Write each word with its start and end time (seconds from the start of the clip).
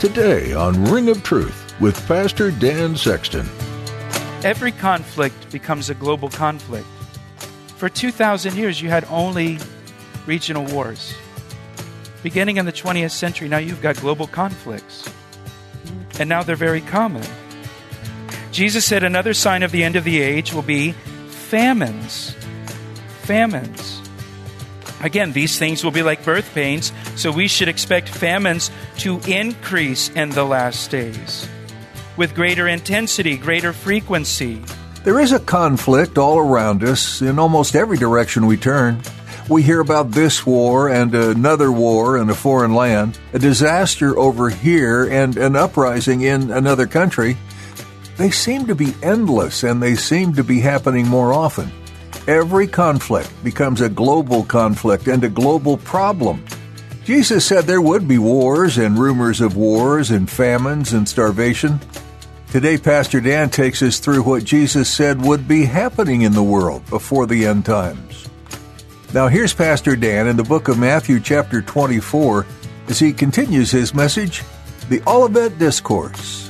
Today 0.00 0.54
on 0.54 0.82
Ring 0.86 1.10
of 1.10 1.22
Truth 1.22 1.74
with 1.78 1.94
Pastor 2.08 2.50
Dan 2.50 2.96
Sexton. 2.96 3.46
Every 4.42 4.72
conflict 4.72 5.52
becomes 5.52 5.90
a 5.90 5.94
global 5.94 6.30
conflict. 6.30 6.86
For 7.76 7.90
2,000 7.90 8.56
years, 8.56 8.80
you 8.80 8.88
had 8.88 9.04
only 9.10 9.58
regional 10.24 10.64
wars. 10.64 11.14
Beginning 12.22 12.56
in 12.56 12.64
the 12.64 12.72
20th 12.72 13.10
century, 13.10 13.46
now 13.46 13.58
you've 13.58 13.82
got 13.82 13.98
global 13.98 14.26
conflicts. 14.26 15.06
And 16.18 16.30
now 16.30 16.42
they're 16.42 16.56
very 16.56 16.80
common. 16.80 17.26
Jesus 18.52 18.86
said 18.86 19.02
another 19.02 19.34
sign 19.34 19.62
of 19.62 19.70
the 19.70 19.84
end 19.84 19.96
of 19.96 20.04
the 20.04 20.22
age 20.22 20.54
will 20.54 20.62
be 20.62 20.92
famines. 21.28 22.34
Famines. 23.24 24.00
Again, 25.00 25.32
these 25.32 25.58
things 25.58 25.82
will 25.82 25.90
be 25.90 26.02
like 26.02 26.24
birth 26.24 26.52
pains, 26.54 26.92
so 27.16 27.32
we 27.32 27.48
should 27.48 27.68
expect 27.68 28.08
famines 28.08 28.70
to 28.98 29.20
increase 29.26 30.10
in 30.10 30.30
the 30.30 30.44
last 30.44 30.90
days 30.90 31.48
with 32.16 32.34
greater 32.34 32.68
intensity, 32.68 33.38
greater 33.38 33.72
frequency. 33.72 34.62
There 35.04 35.20
is 35.20 35.32
a 35.32 35.40
conflict 35.40 36.18
all 36.18 36.38
around 36.38 36.84
us 36.84 37.22
in 37.22 37.38
almost 37.38 37.74
every 37.74 37.96
direction 37.96 38.44
we 38.44 38.58
turn. 38.58 39.00
We 39.48 39.62
hear 39.62 39.80
about 39.80 40.10
this 40.10 40.44
war 40.44 40.90
and 40.90 41.14
another 41.14 41.72
war 41.72 42.18
in 42.18 42.28
a 42.28 42.34
foreign 42.34 42.74
land, 42.74 43.18
a 43.32 43.38
disaster 43.38 44.18
over 44.18 44.50
here 44.50 45.04
and 45.04 45.36
an 45.38 45.56
uprising 45.56 46.20
in 46.20 46.50
another 46.50 46.86
country. 46.86 47.38
They 48.18 48.30
seem 48.30 48.66
to 48.66 48.74
be 48.74 48.94
endless 49.02 49.62
and 49.62 49.82
they 49.82 49.94
seem 49.94 50.34
to 50.34 50.44
be 50.44 50.60
happening 50.60 51.08
more 51.08 51.32
often. 51.32 51.72
Every 52.28 52.66
conflict 52.66 53.32
becomes 53.42 53.80
a 53.80 53.88
global 53.88 54.44
conflict 54.44 55.08
and 55.08 55.24
a 55.24 55.28
global 55.28 55.78
problem. 55.78 56.44
Jesus 57.04 57.46
said 57.46 57.64
there 57.64 57.80
would 57.80 58.06
be 58.06 58.18
wars 58.18 58.76
and 58.76 58.98
rumors 58.98 59.40
of 59.40 59.56
wars 59.56 60.10
and 60.10 60.28
famines 60.28 60.92
and 60.92 61.08
starvation. 61.08 61.80
Today, 62.50 62.76
Pastor 62.76 63.20
Dan 63.20 63.48
takes 63.48 63.82
us 63.82 63.98
through 63.98 64.22
what 64.22 64.44
Jesus 64.44 64.88
said 64.90 65.24
would 65.24 65.48
be 65.48 65.64
happening 65.64 66.22
in 66.22 66.32
the 66.32 66.42
world 66.42 66.84
before 66.90 67.26
the 67.26 67.46
end 67.46 67.64
times. 67.64 68.28
Now, 69.14 69.28
here's 69.28 69.54
Pastor 69.54 69.96
Dan 69.96 70.26
in 70.26 70.36
the 70.36 70.44
book 70.44 70.68
of 70.68 70.78
Matthew, 70.78 71.20
chapter 71.20 71.62
24, 71.62 72.46
as 72.88 72.98
he 72.98 73.12
continues 73.12 73.70
his 73.70 73.94
message, 73.94 74.42
the 74.88 75.02
Olivet 75.06 75.58
Discourse. 75.58 76.49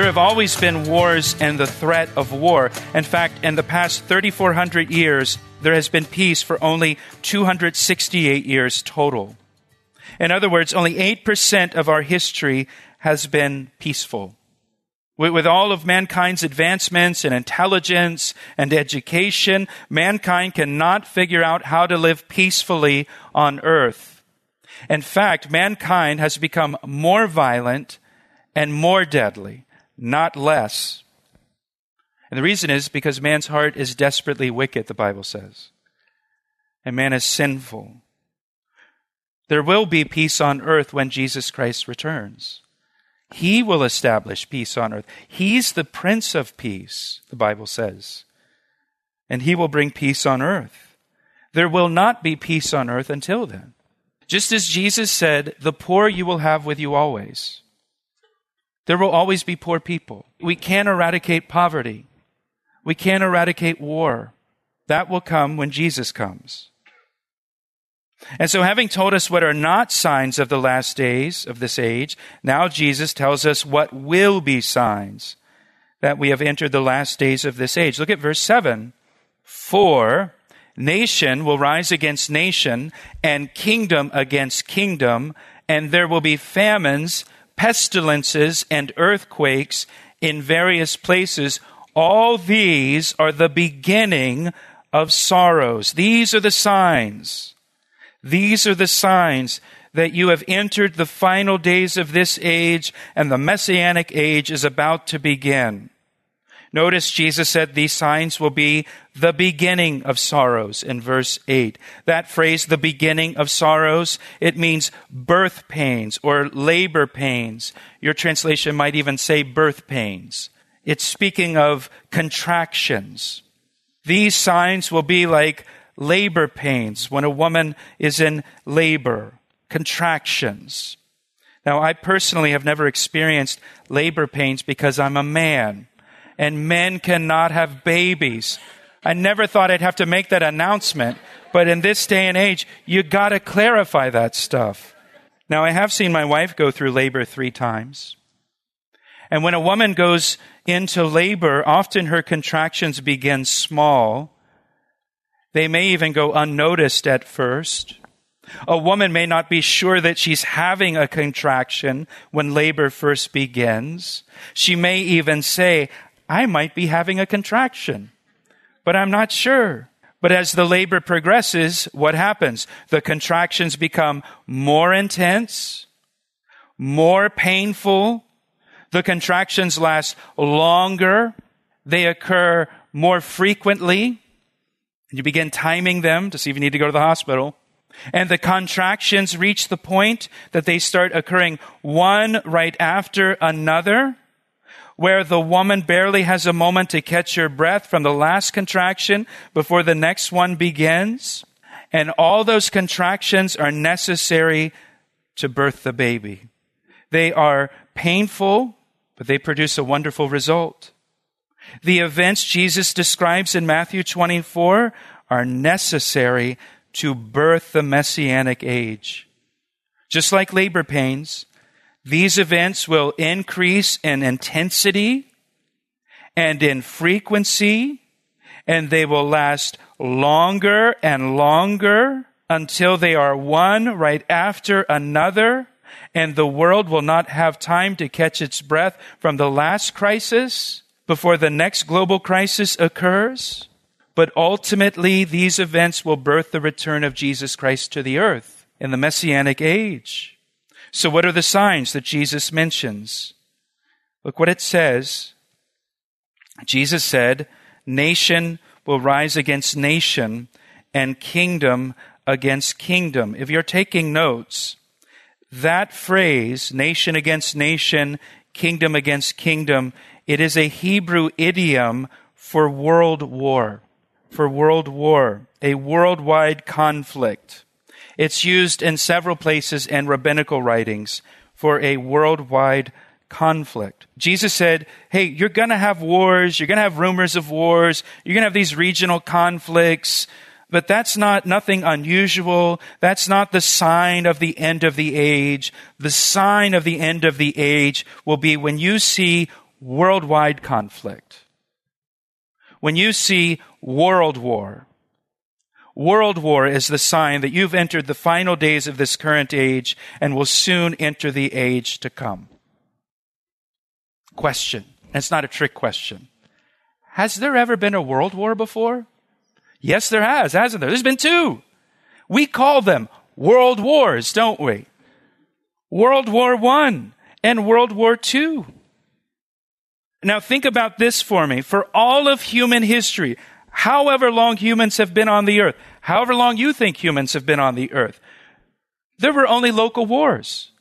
There 0.00 0.06
have 0.06 0.16
always 0.16 0.58
been 0.58 0.84
wars 0.88 1.36
and 1.42 1.60
the 1.60 1.66
threat 1.66 2.08
of 2.16 2.32
war. 2.32 2.70
In 2.94 3.04
fact, 3.04 3.44
in 3.44 3.56
the 3.56 3.62
past 3.62 4.02
3,400 4.04 4.90
years, 4.90 5.36
there 5.60 5.74
has 5.74 5.90
been 5.90 6.06
peace 6.06 6.40
for 6.40 6.56
only 6.64 6.96
268 7.20 8.46
years 8.46 8.80
total. 8.80 9.36
In 10.18 10.30
other 10.30 10.48
words, 10.48 10.72
only 10.72 10.94
8% 10.94 11.74
of 11.74 11.90
our 11.90 12.00
history 12.00 12.66
has 13.00 13.26
been 13.26 13.72
peaceful. 13.78 14.36
With 15.18 15.46
all 15.46 15.70
of 15.70 15.84
mankind's 15.84 16.42
advancements 16.42 17.26
in 17.26 17.34
intelligence 17.34 18.32
and 18.56 18.72
education, 18.72 19.68
mankind 19.90 20.54
cannot 20.54 21.06
figure 21.06 21.44
out 21.44 21.66
how 21.66 21.86
to 21.86 21.98
live 21.98 22.26
peacefully 22.26 23.06
on 23.34 23.60
earth. 23.60 24.22
In 24.88 25.02
fact, 25.02 25.50
mankind 25.50 26.20
has 26.20 26.38
become 26.38 26.78
more 26.86 27.26
violent 27.26 27.98
and 28.54 28.72
more 28.72 29.04
deadly 29.04 29.66
not 30.00 30.34
less. 30.34 31.02
And 32.30 32.38
the 32.38 32.42
reason 32.42 32.70
is 32.70 32.88
because 32.88 33.20
man's 33.20 33.48
heart 33.48 33.76
is 33.76 33.94
desperately 33.94 34.50
wicked, 34.50 34.86
the 34.86 34.94
Bible 34.94 35.24
says. 35.24 35.68
And 36.84 36.96
man 36.96 37.12
is 37.12 37.24
sinful. 37.24 37.96
There 39.48 39.62
will 39.62 39.84
be 39.84 40.04
peace 40.04 40.40
on 40.40 40.62
earth 40.62 40.92
when 40.92 41.10
Jesus 41.10 41.50
Christ 41.50 41.88
returns. 41.88 42.62
He 43.32 43.62
will 43.62 43.82
establish 43.82 44.48
peace 44.48 44.76
on 44.76 44.92
earth. 44.92 45.06
He's 45.26 45.72
the 45.72 45.84
Prince 45.84 46.34
of 46.34 46.56
Peace, 46.56 47.20
the 47.30 47.36
Bible 47.36 47.66
says. 47.66 48.24
And 49.28 49.42
he 49.42 49.54
will 49.54 49.68
bring 49.68 49.90
peace 49.90 50.24
on 50.24 50.40
earth. 50.40 50.96
There 51.52 51.68
will 51.68 51.88
not 51.88 52.22
be 52.22 52.36
peace 52.36 52.72
on 52.72 52.88
earth 52.88 53.10
until 53.10 53.46
then. 53.46 53.74
Just 54.26 54.52
as 54.52 54.66
Jesus 54.66 55.10
said, 55.10 55.54
the 55.60 55.72
poor 55.72 56.08
you 56.08 56.24
will 56.24 56.38
have 56.38 56.64
with 56.64 56.78
you 56.78 56.94
always. 56.94 57.59
There 58.90 58.98
will 58.98 59.10
always 59.10 59.44
be 59.44 59.54
poor 59.54 59.78
people. 59.78 60.26
We 60.40 60.56
can't 60.56 60.88
eradicate 60.88 61.48
poverty. 61.48 62.06
We 62.84 62.96
can't 62.96 63.22
eradicate 63.22 63.80
war. 63.80 64.34
That 64.88 65.08
will 65.08 65.20
come 65.20 65.56
when 65.56 65.70
Jesus 65.70 66.10
comes. 66.10 66.70
And 68.40 68.50
so, 68.50 68.64
having 68.64 68.88
told 68.88 69.14
us 69.14 69.30
what 69.30 69.44
are 69.44 69.54
not 69.54 69.92
signs 69.92 70.40
of 70.40 70.48
the 70.48 70.58
last 70.58 70.96
days 70.96 71.46
of 71.46 71.60
this 71.60 71.78
age, 71.78 72.18
now 72.42 72.66
Jesus 72.66 73.14
tells 73.14 73.46
us 73.46 73.64
what 73.64 73.92
will 73.92 74.40
be 74.40 74.60
signs 74.60 75.36
that 76.00 76.18
we 76.18 76.30
have 76.30 76.42
entered 76.42 76.72
the 76.72 76.80
last 76.80 77.16
days 77.16 77.44
of 77.44 77.58
this 77.58 77.76
age. 77.76 78.00
Look 78.00 78.10
at 78.10 78.18
verse 78.18 78.40
7. 78.40 78.92
For 79.44 80.34
nation 80.76 81.44
will 81.44 81.58
rise 81.58 81.92
against 81.92 82.28
nation, 82.28 82.90
and 83.22 83.54
kingdom 83.54 84.10
against 84.12 84.66
kingdom, 84.66 85.32
and 85.68 85.92
there 85.92 86.08
will 86.08 86.20
be 86.20 86.36
famines 86.36 87.24
pestilences 87.60 88.64
and 88.70 88.90
earthquakes 88.96 89.86
in 90.22 90.40
various 90.40 90.96
places. 90.96 91.60
All 91.94 92.38
these 92.38 93.14
are 93.18 93.32
the 93.32 93.50
beginning 93.50 94.50
of 94.94 95.12
sorrows. 95.12 95.92
These 95.92 96.32
are 96.32 96.40
the 96.40 96.50
signs. 96.50 97.54
These 98.22 98.66
are 98.66 98.74
the 98.74 98.86
signs 98.86 99.60
that 99.92 100.14
you 100.14 100.28
have 100.28 100.42
entered 100.48 100.94
the 100.94 101.04
final 101.04 101.58
days 101.58 101.98
of 101.98 102.12
this 102.12 102.38
age 102.40 102.94
and 103.14 103.30
the 103.30 103.36
messianic 103.36 104.10
age 104.14 104.50
is 104.50 104.64
about 104.64 105.06
to 105.08 105.18
begin. 105.18 105.90
Notice 106.72 107.10
Jesus 107.10 107.48
said 107.48 107.74
these 107.74 107.92
signs 107.92 108.38
will 108.38 108.50
be 108.50 108.86
the 109.14 109.32
beginning 109.32 110.04
of 110.04 110.20
sorrows 110.20 110.84
in 110.84 111.00
verse 111.00 111.40
8. 111.48 111.76
That 112.04 112.30
phrase, 112.30 112.66
the 112.66 112.78
beginning 112.78 113.36
of 113.36 113.50
sorrows, 113.50 114.20
it 114.40 114.56
means 114.56 114.92
birth 115.10 115.66
pains 115.66 116.20
or 116.22 116.48
labor 116.48 117.08
pains. 117.08 117.72
Your 118.00 118.14
translation 118.14 118.76
might 118.76 118.94
even 118.94 119.18
say 119.18 119.42
birth 119.42 119.88
pains. 119.88 120.50
It's 120.84 121.04
speaking 121.04 121.56
of 121.56 121.90
contractions. 122.10 123.42
These 124.04 124.36
signs 124.36 124.92
will 124.92 125.02
be 125.02 125.26
like 125.26 125.66
labor 125.96 126.46
pains 126.46 127.10
when 127.10 127.24
a 127.24 127.30
woman 127.30 127.74
is 127.98 128.20
in 128.20 128.44
labor, 128.64 129.40
contractions. 129.68 130.96
Now, 131.66 131.82
I 131.82 131.92
personally 131.92 132.52
have 132.52 132.64
never 132.64 132.86
experienced 132.86 133.60
labor 133.88 134.26
pains 134.26 134.62
because 134.62 134.98
I'm 134.98 135.16
a 135.16 135.22
man 135.22 135.88
and 136.40 136.66
men 136.66 136.98
cannot 136.98 137.50
have 137.50 137.84
babies. 137.84 138.58
I 139.04 139.12
never 139.12 139.46
thought 139.46 139.70
I'd 139.70 139.82
have 139.82 139.96
to 139.96 140.06
make 140.06 140.30
that 140.30 140.42
announcement, 140.42 141.18
but 141.52 141.68
in 141.68 141.82
this 141.82 142.06
day 142.06 142.28
and 142.28 142.36
age, 142.36 142.66
you 142.86 143.02
gotta 143.02 143.38
clarify 143.38 144.08
that 144.08 144.34
stuff. 144.34 144.94
Now, 145.50 145.64
I 145.64 145.72
have 145.72 145.92
seen 145.92 146.12
my 146.12 146.24
wife 146.24 146.56
go 146.56 146.70
through 146.70 146.92
labor 146.92 147.26
three 147.26 147.50
times. 147.50 148.16
And 149.30 149.44
when 149.44 149.52
a 149.52 149.60
woman 149.60 149.92
goes 149.92 150.38
into 150.64 151.04
labor, 151.04 151.62
often 151.68 152.06
her 152.06 152.22
contractions 152.22 153.00
begin 153.00 153.44
small. 153.44 154.34
They 155.52 155.68
may 155.68 155.88
even 155.88 156.12
go 156.12 156.32
unnoticed 156.32 157.06
at 157.06 157.24
first. 157.24 157.96
A 158.66 158.78
woman 158.78 159.12
may 159.12 159.26
not 159.26 159.50
be 159.50 159.60
sure 159.60 160.00
that 160.00 160.18
she's 160.18 160.42
having 160.42 160.96
a 160.96 161.06
contraction 161.06 162.08
when 162.30 162.54
labor 162.54 162.90
first 162.90 163.32
begins. 163.32 164.22
She 164.54 164.74
may 164.74 165.00
even 165.00 165.42
say, 165.42 165.88
I 166.30 166.46
might 166.46 166.76
be 166.76 166.86
having 166.86 167.18
a 167.18 167.26
contraction. 167.26 168.12
but 168.84 168.96
I'm 168.96 169.10
not 169.10 169.30
sure. 169.30 169.90
But 170.22 170.32
as 170.32 170.52
the 170.52 170.64
labor 170.64 171.00
progresses, 171.00 171.84
what 171.92 172.14
happens? 172.14 172.66
The 172.88 173.00
contractions 173.00 173.76
become 173.76 174.22
more 174.46 174.94
intense, 174.94 175.86
more 176.78 177.28
painful. 177.30 178.24
The 178.90 179.02
contractions 179.02 179.78
last 179.78 180.16
longer. 180.36 181.34
They 181.84 182.06
occur 182.06 182.68
more 182.92 183.20
frequently. 183.20 184.20
You 185.10 185.22
begin 185.22 185.50
timing 185.50 186.02
them 186.02 186.30
to 186.30 186.38
see 186.38 186.50
if 186.50 186.56
you 186.56 186.60
need 186.60 186.72
to 186.72 186.78
go 186.78 186.86
to 186.86 186.92
the 186.92 187.00
hospital. 187.00 187.56
And 188.12 188.28
the 188.28 188.38
contractions 188.38 189.36
reach 189.36 189.68
the 189.68 189.76
point 189.76 190.28
that 190.52 190.64
they 190.64 190.78
start 190.78 191.12
occurring 191.12 191.58
one 191.82 192.40
right 192.44 192.76
after 192.78 193.36
another, 193.40 194.16
where 195.00 195.24
the 195.24 195.40
woman 195.40 195.80
barely 195.80 196.24
has 196.24 196.44
a 196.44 196.52
moment 196.52 196.90
to 196.90 197.00
catch 197.00 197.34
her 197.36 197.48
breath 197.48 197.86
from 197.86 198.02
the 198.02 198.12
last 198.12 198.50
contraction 198.50 199.26
before 199.54 199.82
the 199.82 199.94
next 199.94 200.30
one 200.30 200.56
begins. 200.56 201.42
And 201.90 202.10
all 202.18 202.44
those 202.44 202.68
contractions 202.68 203.56
are 203.56 203.72
necessary 203.72 204.74
to 205.36 205.48
birth 205.48 205.84
the 205.84 205.94
baby. 205.94 206.50
They 207.08 207.32
are 207.32 207.70
painful, 207.94 208.76
but 209.16 209.26
they 209.26 209.38
produce 209.38 209.78
a 209.78 209.84
wonderful 209.84 210.28
result. 210.28 210.90
The 211.82 212.00
events 212.00 212.44
Jesus 212.44 212.92
describes 212.92 213.54
in 213.54 213.64
Matthew 213.64 214.02
24 214.02 214.92
are 215.30 215.44
necessary 215.46 216.58
to 216.92 217.14
birth 217.14 217.72
the 217.72 217.82
messianic 217.82 218.62
age. 218.62 219.30
Just 220.10 220.30
like 220.30 220.52
labor 220.52 220.84
pains, 220.84 221.46
these 222.04 222.38
events 222.38 222.88
will 222.88 223.12
increase 223.18 223.98
in 224.02 224.22
intensity 224.22 225.26
and 226.36 226.62
in 226.62 226.80
frequency, 226.80 228.00
and 228.66 228.88
they 228.88 229.04
will 229.04 229.28
last 229.28 229.76
longer 229.98 230.94
and 231.02 231.36
longer 231.36 232.26
until 232.48 232.96
they 232.96 233.14
are 233.14 233.36
one 233.36 233.86
right 233.98 234.24
after 234.30 234.82
another, 234.82 235.68
and 236.14 236.34
the 236.34 236.46
world 236.46 236.88
will 236.88 237.02
not 237.02 237.28
have 237.28 237.58
time 237.58 237.94
to 237.96 238.08
catch 238.08 238.40
its 238.40 238.62
breath 238.62 238.98
from 239.18 239.36
the 239.36 239.50
last 239.50 239.94
crisis 239.94 240.82
before 241.06 241.36
the 241.36 241.50
next 241.50 241.84
global 241.84 242.18
crisis 242.18 242.76
occurs. 242.80 243.68
But 244.14 244.32
ultimately, 244.36 245.24
these 245.24 245.58
events 245.58 246.04
will 246.04 246.16
birth 246.16 246.50
the 246.50 246.60
return 246.60 247.04
of 247.04 247.14
Jesus 247.14 247.56
Christ 247.56 247.92
to 247.92 248.02
the 248.02 248.18
earth 248.18 248.66
in 248.80 248.90
the 248.90 248.96
Messianic 248.96 249.60
age. 249.60 250.29
So, 250.92 251.08
what 251.10 251.24
are 251.24 251.32
the 251.32 251.42
signs 251.42 251.92
that 251.92 252.04
Jesus 252.04 252.52
mentions? 252.52 253.34
Look 254.24 254.38
what 254.38 254.48
it 254.48 254.60
says. 254.60 255.34
Jesus 256.66 257.04
said, 257.04 257.46
Nation 257.86 258.58
will 258.86 259.00
rise 259.00 259.36
against 259.36 259.76
nation 259.76 260.48
and 260.92 261.20
kingdom 261.20 261.94
against 262.26 262.78
kingdom. 262.78 263.34
If 263.38 263.50
you're 263.50 263.62
taking 263.62 264.12
notes, 264.12 264.76
that 265.50 265.92
phrase, 265.92 266.72
nation 266.72 267.16
against 267.16 267.56
nation, 267.56 268.18
kingdom 268.52 268.94
against 268.94 269.36
kingdom, 269.36 269.92
it 270.26 270.40
is 270.40 270.56
a 270.56 270.68
Hebrew 270.68 271.30
idiom 271.38 272.08
for 272.34 272.68
world 272.68 273.22
war 273.22 273.82
for 274.30 274.48
world 274.48 274.88
war, 274.88 275.48
a 275.60 275.74
worldwide 275.74 276.64
conflict. 276.64 277.64
It's 278.20 278.44
used 278.44 278.82
in 278.82 278.98
several 278.98 279.34
places 279.34 279.86
in 279.86 280.06
rabbinical 280.06 280.60
writings 280.60 281.22
for 281.54 281.80
a 281.80 281.96
worldwide 281.96 282.92
conflict. 283.30 284.06
Jesus 284.18 284.52
said, 284.52 284.84
Hey, 285.08 285.24
you're 285.24 285.48
gonna 285.48 285.78
have 285.78 286.02
wars, 286.02 286.60
you're 286.60 286.66
gonna 286.66 286.82
have 286.82 286.98
rumors 286.98 287.34
of 287.34 287.50
wars, 287.50 288.04
you're 288.22 288.34
gonna 288.34 288.44
have 288.44 288.52
these 288.52 288.76
regional 288.76 289.20
conflicts, 289.20 290.26
but 290.68 290.86
that's 290.86 291.16
not 291.16 291.46
nothing 291.46 291.82
unusual. 291.82 292.78
That's 293.00 293.26
not 293.26 293.52
the 293.52 293.62
sign 293.62 294.26
of 294.26 294.38
the 294.38 294.58
end 294.58 294.84
of 294.84 294.96
the 294.96 295.14
age. 295.16 295.72
The 295.98 296.10
sign 296.10 296.74
of 296.74 296.84
the 296.84 297.00
end 297.00 297.24
of 297.24 297.38
the 297.38 297.56
age 297.56 298.04
will 298.26 298.36
be 298.36 298.54
when 298.54 298.76
you 298.76 298.98
see 298.98 299.48
worldwide 299.80 300.62
conflict. 300.62 301.44
When 302.80 302.96
you 302.96 303.14
see 303.14 303.62
world 303.80 304.36
war, 304.36 304.86
world 305.94 306.38
war 306.38 306.66
is 306.66 306.88
the 306.88 306.98
sign 306.98 307.40
that 307.40 307.52
you've 307.52 307.74
entered 307.74 308.06
the 308.06 308.14
final 308.14 308.56
days 308.56 308.86
of 308.86 308.96
this 308.96 309.16
current 309.16 309.52
age 309.52 309.96
and 310.20 310.34
will 310.34 310.46
soon 310.46 310.94
enter 310.94 311.30
the 311.30 311.52
age 311.52 311.98
to 312.00 312.10
come. 312.10 312.48
Question. 314.36 314.84
It's 315.12 315.30
not 315.30 315.44
a 315.44 315.48
trick 315.48 315.74
question. 315.74 316.28
Has 317.12 317.36
there 317.36 317.56
ever 317.56 317.76
been 317.76 317.94
a 317.94 318.02
world 318.02 318.34
war 318.34 318.54
before? 318.54 319.06
Yes, 319.80 320.08
there 320.08 320.22
has, 320.22 320.52
hasn't 320.52 320.80
there? 320.80 320.90
There's 320.90 321.02
been 321.02 321.16
two. 321.16 321.62
We 322.28 322.46
call 322.46 322.82
them 322.82 323.08
world 323.34 323.80
wars, 323.80 324.32
don't 324.32 324.60
we? 324.60 324.86
World 325.90 326.28
War 326.28 326.54
One 326.54 327.14
and 327.42 327.66
World 327.66 327.90
War 327.90 328.16
Two. 328.16 328.66
Now 330.22 330.38
think 330.38 330.64
about 330.64 330.98
this 330.98 331.22
for 331.22 331.46
me. 331.46 331.62
For 331.62 331.88
all 331.94 332.28
of 332.28 332.42
human 332.42 332.82
history, 332.82 333.36
however 333.70 334.30
long 334.30 334.56
humans 334.56 334.96
have 334.98 335.14
been 335.14 335.28
on 335.28 335.44
the 335.44 335.60
earth, 335.60 335.76
however 336.02 336.34
long 336.34 336.56
you 336.56 336.72
think 336.72 337.02
humans 337.02 337.32
have 337.32 337.46
been 337.46 337.60
on 337.60 337.74
the 337.74 337.92
earth, 337.92 338.20
there 339.18 339.32
were 339.32 339.46
only 339.46 339.70
local 339.70 340.06
wars. 340.06 340.72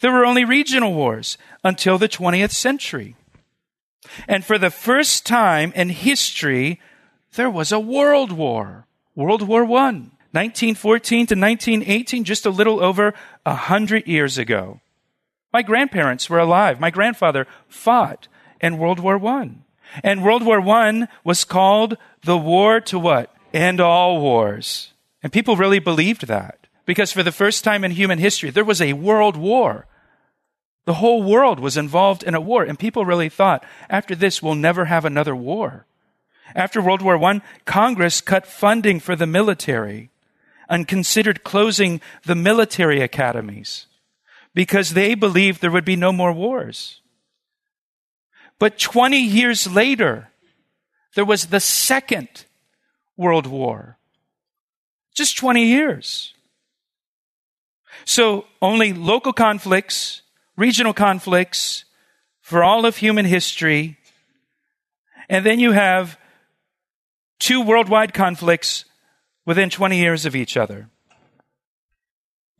There 0.00 0.12
were 0.12 0.24
only 0.24 0.44
regional 0.44 0.94
wars 0.94 1.38
until 1.64 1.98
the 1.98 2.08
20th 2.08 2.52
century. 2.52 3.16
And 4.26 4.44
for 4.44 4.58
the 4.58 4.70
first 4.70 5.26
time 5.26 5.72
in 5.74 5.90
history, 5.90 6.80
there 7.34 7.50
was 7.50 7.72
a 7.72 7.80
world 7.80 8.32
war. 8.32 8.86
World 9.14 9.42
War 9.42 9.64
I. 9.64 10.10
1914 10.30 11.26
to 11.26 11.34
1918, 11.34 12.24
just 12.24 12.46
a 12.46 12.50
little 12.50 12.80
over 12.80 13.14
a 13.46 13.54
hundred 13.54 14.06
years 14.06 14.36
ago. 14.38 14.80
My 15.52 15.62
grandparents 15.62 16.28
were 16.28 16.38
alive. 16.38 16.78
My 16.78 16.90
grandfather 16.90 17.46
fought 17.66 18.28
in 18.60 18.78
World 18.78 19.00
War 19.00 19.24
I. 19.26 19.50
And 20.02 20.22
World 20.22 20.44
War 20.44 20.60
I 20.60 21.08
was 21.24 21.44
called 21.44 21.96
the 22.22 22.36
war 22.36 22.80
to 22.82 22.98
what? 22.98 23.34
End 23.52 23.80
all 23.80 24.20
wars. 24.20 24.92
And 25.22 25.32
people 25.32 25.56
really 25.56 25.78
believed 25.78 26.26
that. 26.26 26.66
Because 26.86 27.12
for 27.12 27.22
the 27.22 27.32
first 27.32 27.64
time 27.64 27.84
in 27.84 27.90
human 27.90 28.18
history, 28.18 28.50
there 28.50 28.64
was 28.64 28.80
a 28.80 28.94
world 28.94 29.36
war. 29.36 29.86
The 30.86 30.94
whole 30.94 31.22
world 31.22 31.60
was 31.60 31.76
involved 31.76 32.22
in 32.22 32.34
a 32.34 32.40
war. 32.40 32.62
And 32.62 32.78
people 32.78 33.04
really 33.04 33.28
thought, 33.28 33.64
after 33.90 34.14
this, 34.14 34.42
we'll 34.42 34.54
never 34.54 34.86
have 34.86 35.04
another 35.04 35.36
war. 35.36 35.86
After 36.54 36.80
World 36.80 37.02
War 37.02 37.22
I, 37.22 37.42
Congress 37.66 38.20
cut 38.22 38.46
funding 38.46 39.00
for 39.00 39.14
the 39.14 39.26
military 39.26 40.10
and 40.68 40.88
considered 40.88 41.44
closing 41.44 42.00
the 42.24 42.34
military 42.34 43.00
academies 43.00 43.86
because 44.54 44.94
they 44.94 45.14
believed 45.14 45.60
there 45.60 45.70
would 45.70 45.84
be 45.84 45.96
no 45.96 46.12
more 46.12 46.32
wars. 46.32 47.00
But 48.58 48.78
20 48.78 49.18
years 49.18 49.72
later, 49.72 50.30
there 51.14 51.24
was 51.24 51.46
the 51.46 51.60
Second 51.60 52.28
World 53.16 53.46
War. 53.46 53.98
Just 55.14 55.36
20 55.36 55.64
years. 55.64 56.34
So 58.04 58.46
only 58.62 58.92
local 58.92 59.32
conflicts, 59.32 60.22
regional 60.56 60.94
conflicts 60.94 61.84
for 62.40 62.62
all 62.64 62.86
of 62.86 62.96
human 62.96 63.26
history. 63.26 63.98
And 65.28 65.44
then 65.44 65.60
you 65.60 65.72
have 65.72 66.18
two 67.38 67.60
worldwide 67.60 68.14
conflicts 68.14 68.84
within 69.44 69.70
20 69.70 69.98
years 69.98 70.26
of 70.26 70.34
each 70.34 70.56
other. 70.56 70.88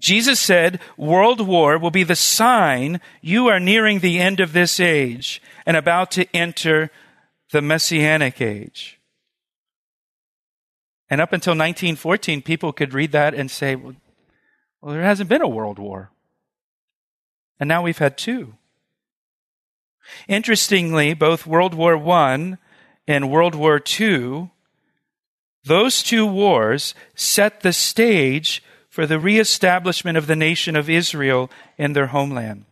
Jesus 0.01 0.39
said 0.39 0.81
world 0.97 1.41
war 1.41 1.79
will 1.79 1.91
be 1.91 2.05
the 2.05 2.17
sign 2.17 3.01
you 3.21 3.49
are 3.49 3.59
nearing 3.59 3.99
the 3.99 4.19
end 4.19 4.39
of 4.39 4.53
this 4.53 4.79
age 4.79 5.43
and 5.67 5.77
about 5.77 6.11
to 6.13 6.27
enter 6.35 6.91
the 7.51 7.63
messianic 7.63 8.41
age. 8.41 9.01
And 11.11 11.21
up 11.21 11.33
until 11.33 11.53
1914, 11.53 12.43
people 12.43 12.73
could 12.73 12.95
read 12.95 13.13
that 13.13 13.35
and 13.35 13.51
say, 13.51 13.75
well, 13.75 13.97
well 14.81 14.93
there 14.93 15.03
hasn't 15.03 15.29
been 15.29 15.43
a 15.43 15.49
world 15.49 15.79
war. 15.79 16.11
And 17.59 17.67
now 17.67 17.83
we've 17.83 17.99
had 17.99 18.17
two. 18.17 18.55
Interestingly, 20.29 21.15
both 21.15 21.47
World 21.47 21.75
War 21.75 21.97
I 21.97 22.57
and 23.07 23.31
World 23.31 23.55
War 23.55 23.83
II, 24.01 24.51
those 25.65 26.03
two 26.03 26.25
wars 26.25 26.95
set 27.15 27.61
the 27.61 27.73
stage 27.73 28.63
for 28.99 29.07
the 29.07 29.21
reestablishment 29.21 30.19
of 30.19 30.27
the 30.27 30.35
nation 30.35 30.75
of 30.75 30.91
Israel 30.91 31.49
in 31.77 31.93
their 31.93 32.09
homeland. 32.09 32.65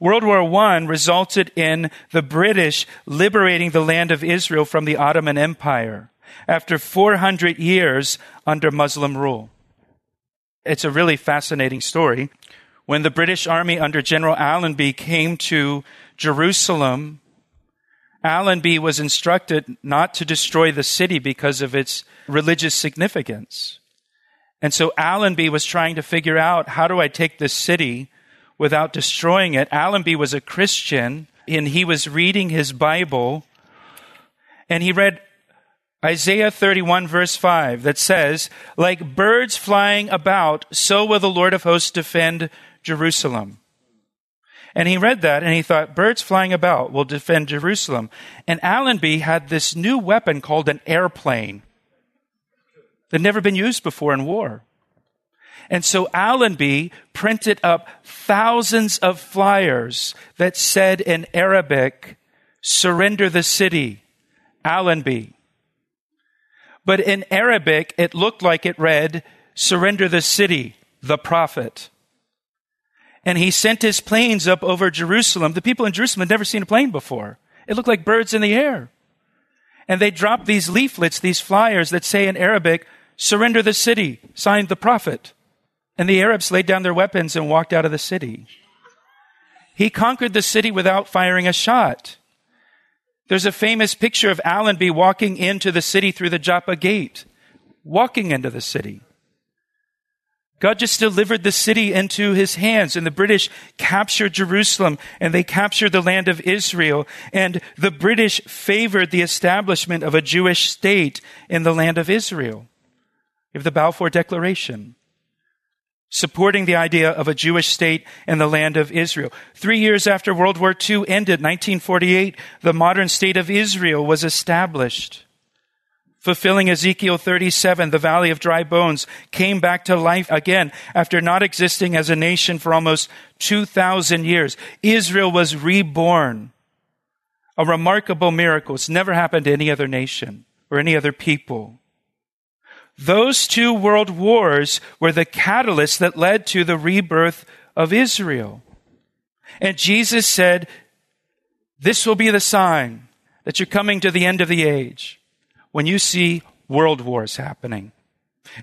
World 0.00 0.24
War 0.24 0.42
I 0.42 0.78
resulted 0.78 1.52
in 1.54 1.92
the 2.10 2.22
British 2.22 2.88
liberating 3.06 3.70
the 3.70 3.84
land 3.84 4.10
of 4.10 4.24
Israel 4.24 4.64
from 4.64 4.84
the 4.84 4.96
Ottoman 4.96 5.38
Empire 5.38 6.10
after 6.48 6.76
400 6.76 7.56
years 7.56 8.18
under 8.48 8.72
Muslim 8.72 9.16
rule. 9.16 9.48
It's 10.64 10.82
a 10.82 10.90
really 10.90 11.16
fascinating 11.16 11.82
story. 11.82 12.28
When 12.86 13.02
the 13.02 13.08
British 13.08 13.46
Army 13.46 13.78
under 13.78 14.02
General 14.02 14.34
Allenby 14.34 14.92
came 14.92 15.36
to 15.36 15.84
Jerusalem, 16.16 17.20
Allenby 18.24 18.80
was 18.80 18.98
instructed 18.98 19.76
not 19.84 20.14
to 20.14 20.24
destroy 20.24 20.72
the 20.72 20.82
city 20.82 21.20
because 21.20 21.62
of 21.62 21.76
its 21.76 22.02
religious 22.26 22.74
significance. 22.74 23.78
And 24.66 24.74
so 24.74 24.92
Allenby 24.98 25.48
was 25.48 25.64
trying 25.64 25.94
to 25.94 26.02
figure 26.02 26.36
out 26.36 26.70
how 26.70 26.88
do 26.88 27.00
I 27.00 27.06
take 27.06 27.38
this 27.38 27.52
city 27.52 28.10
without 28.58 28.92
destroying 28.92 29.54
it? 29.54 29.68
Allenby 29.70 30.16
was 30.16 30.34
a 30.34 30.40
Christian 30.40 31.28
and 31.46 31.68
he 31.68 31.84
was 31.84 32.08
reading 32.08 32.48
his 32.48 32.72
Bible 32.72 33.44
and 34.68 34.82
he 34.82 34.90
read 34.90 35.20
Isaiah 36.04 36.50
31 36.50 37.06
verse 37.06 37.36
5 37.36 37.84
that 37.84 37.96
says, 37.96 38.50
like 38.76 39.14
birds 39.14 39.56
flying 39.56 40.08
about, 40.08 40.64
so 40.72 41.04
will 41.04 41.20
the 41.20 41.30
Lord 41.30 41.54
of 41.54 41.62
hosts 41.62 41.92
defend 41.92 42.50
Jerusalem. 42.82 43.58
And 44.74 44.88
he 44.88 44.96
read 44.96 45.20
that 45.22 45.44
and 45.44 45.54
he 45.54 45.62
thought, 45.62 45.94
birds 45.94 46.22
flying 46.22 46.52
about 46.52 46.90
will 46.90 47.04
defend 47.04 47.46
Jerusalem. 47.46 48.10
And 48.48 48.58
Allenby 48.64 49.18
had 49.18 49.48
this 49.48 49.76
new 49.76 49.96
weapon 49.96 50.40
called 50.40 50.68
an 50.68 50.80
airplane 50.88 51.62
that 53.10 53.20
never 53.20 53.40
been 53.40 53.54
used 53.54 53.82
before 53.82 54.12
in 54.12 54.24
war. 54.24 54.62
And 55.68 55.84
so 55.84 56.08
Allenby 56.14 56.92
printed 57.12 57.58
up 57.62 57.88
thousands 58.04 58.98
of 58.98 59.20
flyers 59.20 60.14
that 60.36 60.56
said 60.56 61.00
in 61.00 61.26
Arabic, 61.34 62.16
surrender 62.60 63.28
the 63.28 63.42
city, 63.42 64.02
Allenby. 64.64 65.34
But 66.84 67.00
in 67.00 67.24
Arabic, 67.30 67.94
it 67.98 68.14
looked 68.14 68.42
like 68.42 68.64
it 68.64 68.78
read, 68.78 69.24
surrender 69.54 70.08
the 70.08 70.20
city, 70.20 70.76
the 71.02 71.18
prophet 71.18 71.90
and 73.26 73.36
he 73.36 73.50
sent 73.50 73.82
his 73.82 74.00
planes 74.00 74.46
up 74.46 74.62
over 74.62 74.88
Jerusalem. 74.88 75.52
The 75.52 75.60
people 75.60 75.84
in 75.84 75.92
Jerusalem 75.92 76.20
had 76.20 76.30
never 76.30 76.44
seen 76.44 76.62
a 76.62 76.66
plane 76.66 76.92
before. 76.92 77.38
It 77.66 77.74
looked 77.74 77.88
like 77.88 78.04
birds 78.04 78.32
in 78.32 78.40
the 78.40 78.54
air. 78.54 78.88
And 79.88 80.00
they 80.00 80.12
dropped 80.12 80.46
these 80.46 80.68
leaflets, 80.68 81.18
these 81.18 81.40
flyers 81.40 81.90
that 81.90 82.04
say 82.04 82.28
in 82.28 82.36
Arabic, 82.36 82.86
surrender 83.16 83.62
the 83.62 83.74
city, 83.74 84.20
signed 84.34 84.68
the 84.68 84.76
prophet. 84.76 85.32
And 85.98 86.08
the 86.08 86.20
Arabs 86.20 86.50
laid 86.50 86.66
down 86.66 86.82
their 86.82 86.94
weapons 86.94 87.36
and 87.36 87.48
walked 87.48 87.72
out 87.72 87.84
of 87.84 87.90
the 87.90 87.98
city. 87.98 88.46
He 89.74 89.90
conquered 89.90 90.32
the 90.32 90.42
city 90.42 90.70
without 90.70 91.08
firing 91.08 91.48
a 91.48 91.52
shot. 91.52 92.16
There's 93.28 93.46
a 93.46 93.52
famous 93.52 93.94
picture 93.94 94.30
of 94.30 94.40
Allenby 94.44 94.90
walking 94.90 95.36
into 95.36 95.72
the 95.72 95.82
city 95.82 96.12
through 96.12 96.30
the 96.30 96.38
Joppa 96.38 96.76
gate, 96.76 97.24
walking 97.82 98.30
into 98.30 98.50
the 98.50 98.60
city. 98.60 99.00
God 100.58 100.78
just 100.78 101.00
delivered 101.00 101.42
the 101.42 101.52
city 101.52 101.92
into 101.92 102.32
his 102.32 102.54
hands 102.54 102.96
and 102.96 103.06
the 103.06 103.10
British 103.10 103.50
captured 103.76 104.32
Jerusalem 104.32 104.98
and 105.20 105.34
they 105.34 105.42
captured 105.42 105.92
the 105.92 106.00
land 106.00 106.28
of 106.28 106.40
Israel 106.40 107.06
and 107.32 107.60
the 107.76 107.90
British 107.90 108.40
favored 108.46 109.10
the 109.10 109.20
establishment 109.20 110.02
of 110.02 110.14
a 110.14 110.22
Jewish 110.22 110.70
state 110.70 111.20
in 111.50 111.62
the 111.62 111.74
land 111.74 111.98
of 111.98 112.08
Israel. 112.08 112.66
You 113.52 113.58
have 113.58 113.64
the 113.64 113.70
Balfour 113.70 114.10
Declaration 114.10 114.94
supporting 116.08 116.66
the 116.66 116.76
idea 116.76 117.10
of 117.10 117.26
a 117.26 117.34
Jewish 117.34 117.66
state 117.66 118.06
in 118.28 118.38
the 118.38 118.46
land 118.46 118.76
of 118.76 118.92
Israel. 118.92 119.32
Three 119.54 119.78
years 119.78 120.06
after 120.06 120.32
World 120.32 120.56
War 120.56 120.70
II 120.70 120.98
ended, 121.08 121.42
1948, 121.42 122.36
the 122.62 122.72
modern 122.72 123.08
state 123.08 123.36
of 123.36 123.50
Israel 123.50 124.06
was 124.06 124.22
established 124.22 125.26
fulfilling 126.26 126.68
Ezekiel 126.68 127.18
37, 127.18 127.90
the 127.90 128.00
valley 128.00 128.30
of 128.30 128.40
dry 128.40 128.64
bones 128.64 129.06
came 129.30 129.60
back 129.60 129.84
to 129.84 129.94
life 129.94 130.28
again 130.28 130.72
after 130.92 131.20
not 131.20 131.40
existing 131.40 131.94
as 131.94 132.10
a 132.10 132.16
nation 132.16 132.58
for 132.58 132.74
almost 132.74 133.08
2,000 133.38 134.24
years. 134.24 134.56
Israel 134.82 135.30
was 135.30 135.54
reborn. 135.54 136.50
A 137.56 137.64
remarkable 137.64 138.32
miracle. 138.32 138.74
It's 138.74 138.88
never 138.88 139.14
happened 139.14 139.44
to 139.44 139.52
any 139.52 139.70
other 139.70 139.86
nation 139.86 140.46
or 140.68 140.80
any 140.80 140.96
other 140.96 141.12
people. 141.12 141.78
Those 142.98 143.46
two 143.46 143.74
world 143.74 144.10
wars 144.10 144.80
were 144.98 145.12
the 145.12 145.24
catalyst 145.24 145.98
that 145.98 146.16
led 146.16 146.46
to 146.48 146.64
the 146.64 146.78
rebirth 146.78 147.44
of 147.76 147.92
Israel. 147.92 148.62
And 149.60 149.76
Jesus 149.76 150.26
said, 150.26 150.66
this 151.78 152.06
will 152.06 152.14
be 152.14 152.30
the 152.30 152.40
sign 152.40 153.08
that 153.44 153.60
you're 153.60 153.66
coming 153.66 154.00
to 154.00 154.10
the 154.10 154.24
end 154.24 154.40
of 154.40 154.48
the 154.48 154.64
age 154.64 155.20
when 155.72 155.86
you 155.86 155.98
see 155.98 156.42
world 156.68 157.02
wars 157.02 157.36
happening. 157.36 157.92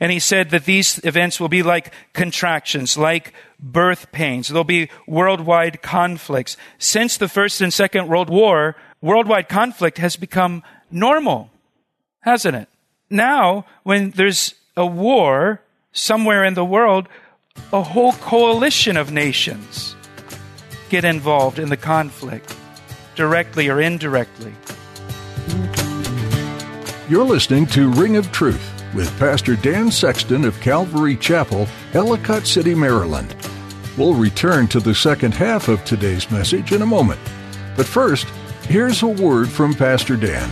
And 0.02 0.12
he 0.12 0.20
said 0.20 0.50
that 0.50 0.66
these 0.66 1.00
events 1.04 1.40
will 1.40 1.50
be 1.50 1.62
like 1.62 1.94
contractions, 2.14 2.98
like 2.98 3.34
birth 3.60 4.12
pains. 4.12 4.48
There'll 4.48 4.64
be 4.64 4.90
worldwide 5.08 5.82
conflicts. 5.82 6.58
Since 6.80 7.18
the 7.18 7.28
First 7.28 7.62
and 7.62 7.72
Second 7.72 8.08
World 8.08 8.30
War, 8.30 8.76
worldwide 9.02 9.50
conflict 9.50 10.00
has 10.00 10.16
become 10.16 10.64
normal, 10.90 11.52
hasn't 12.22 12.56
it? 12.56 12.70
Now, 13.14 13.66
when 13.84 14.10
there's 14.10 14.56
a 14.76 14.88
war 14.88 15.62
somewhere 15.92 16.44
in 16.44 16.56
the 16.56 16.66
world, 16.66 17.08
a 17.72 17.84
whole 17.84 18.14
coalition 18.14 18.98
of 18.98 19.12
nations 19.12 19.96
get 20.90 21.06
involved 21.06 21.60
in 21.60 21.70
the 21.70 21.78
conflict, 21.78 22.58
directly 23.14 23.70
or 23.70 23.80
indirectly. 23.80 24.52
You're 27.08 27.24
listening 27.24 27.68
to 27.68 27.92
Ring 27.92 28.18
of 28.18 28.32
Truth 28.32 28.68
with 28.96 29.16
Pastor 29.20 29.58
Dan 29.58 29.92
Sexton 29.92 30.44
of 30.44 30.60
Calvary 30.60 31.16
Chapel, 31.16 31.68
Ellicott 31.94 32.48
City, 32.48 32.74
Maryland. 32.74 33.36
We'll 33.96 34.16
return 34.16 34.68
to 34.70 34.80
the 34.80 34.96
second 34.96 35.36
half 35.36 35.68
of 35.68 35.86
today's 35.86 36.32
message 36.32 36.72
in 36.72 36.82
a 36.82 36.88
moment. 36.88 37.20
But 37.78 37.86
first, 37.86 38.26
here's 38.64 39.04
a 39.04 39.08
word 39.08 39.50
from 39.50 39.76
Pastor 39.76 40.16
Dan. 40.16 40.52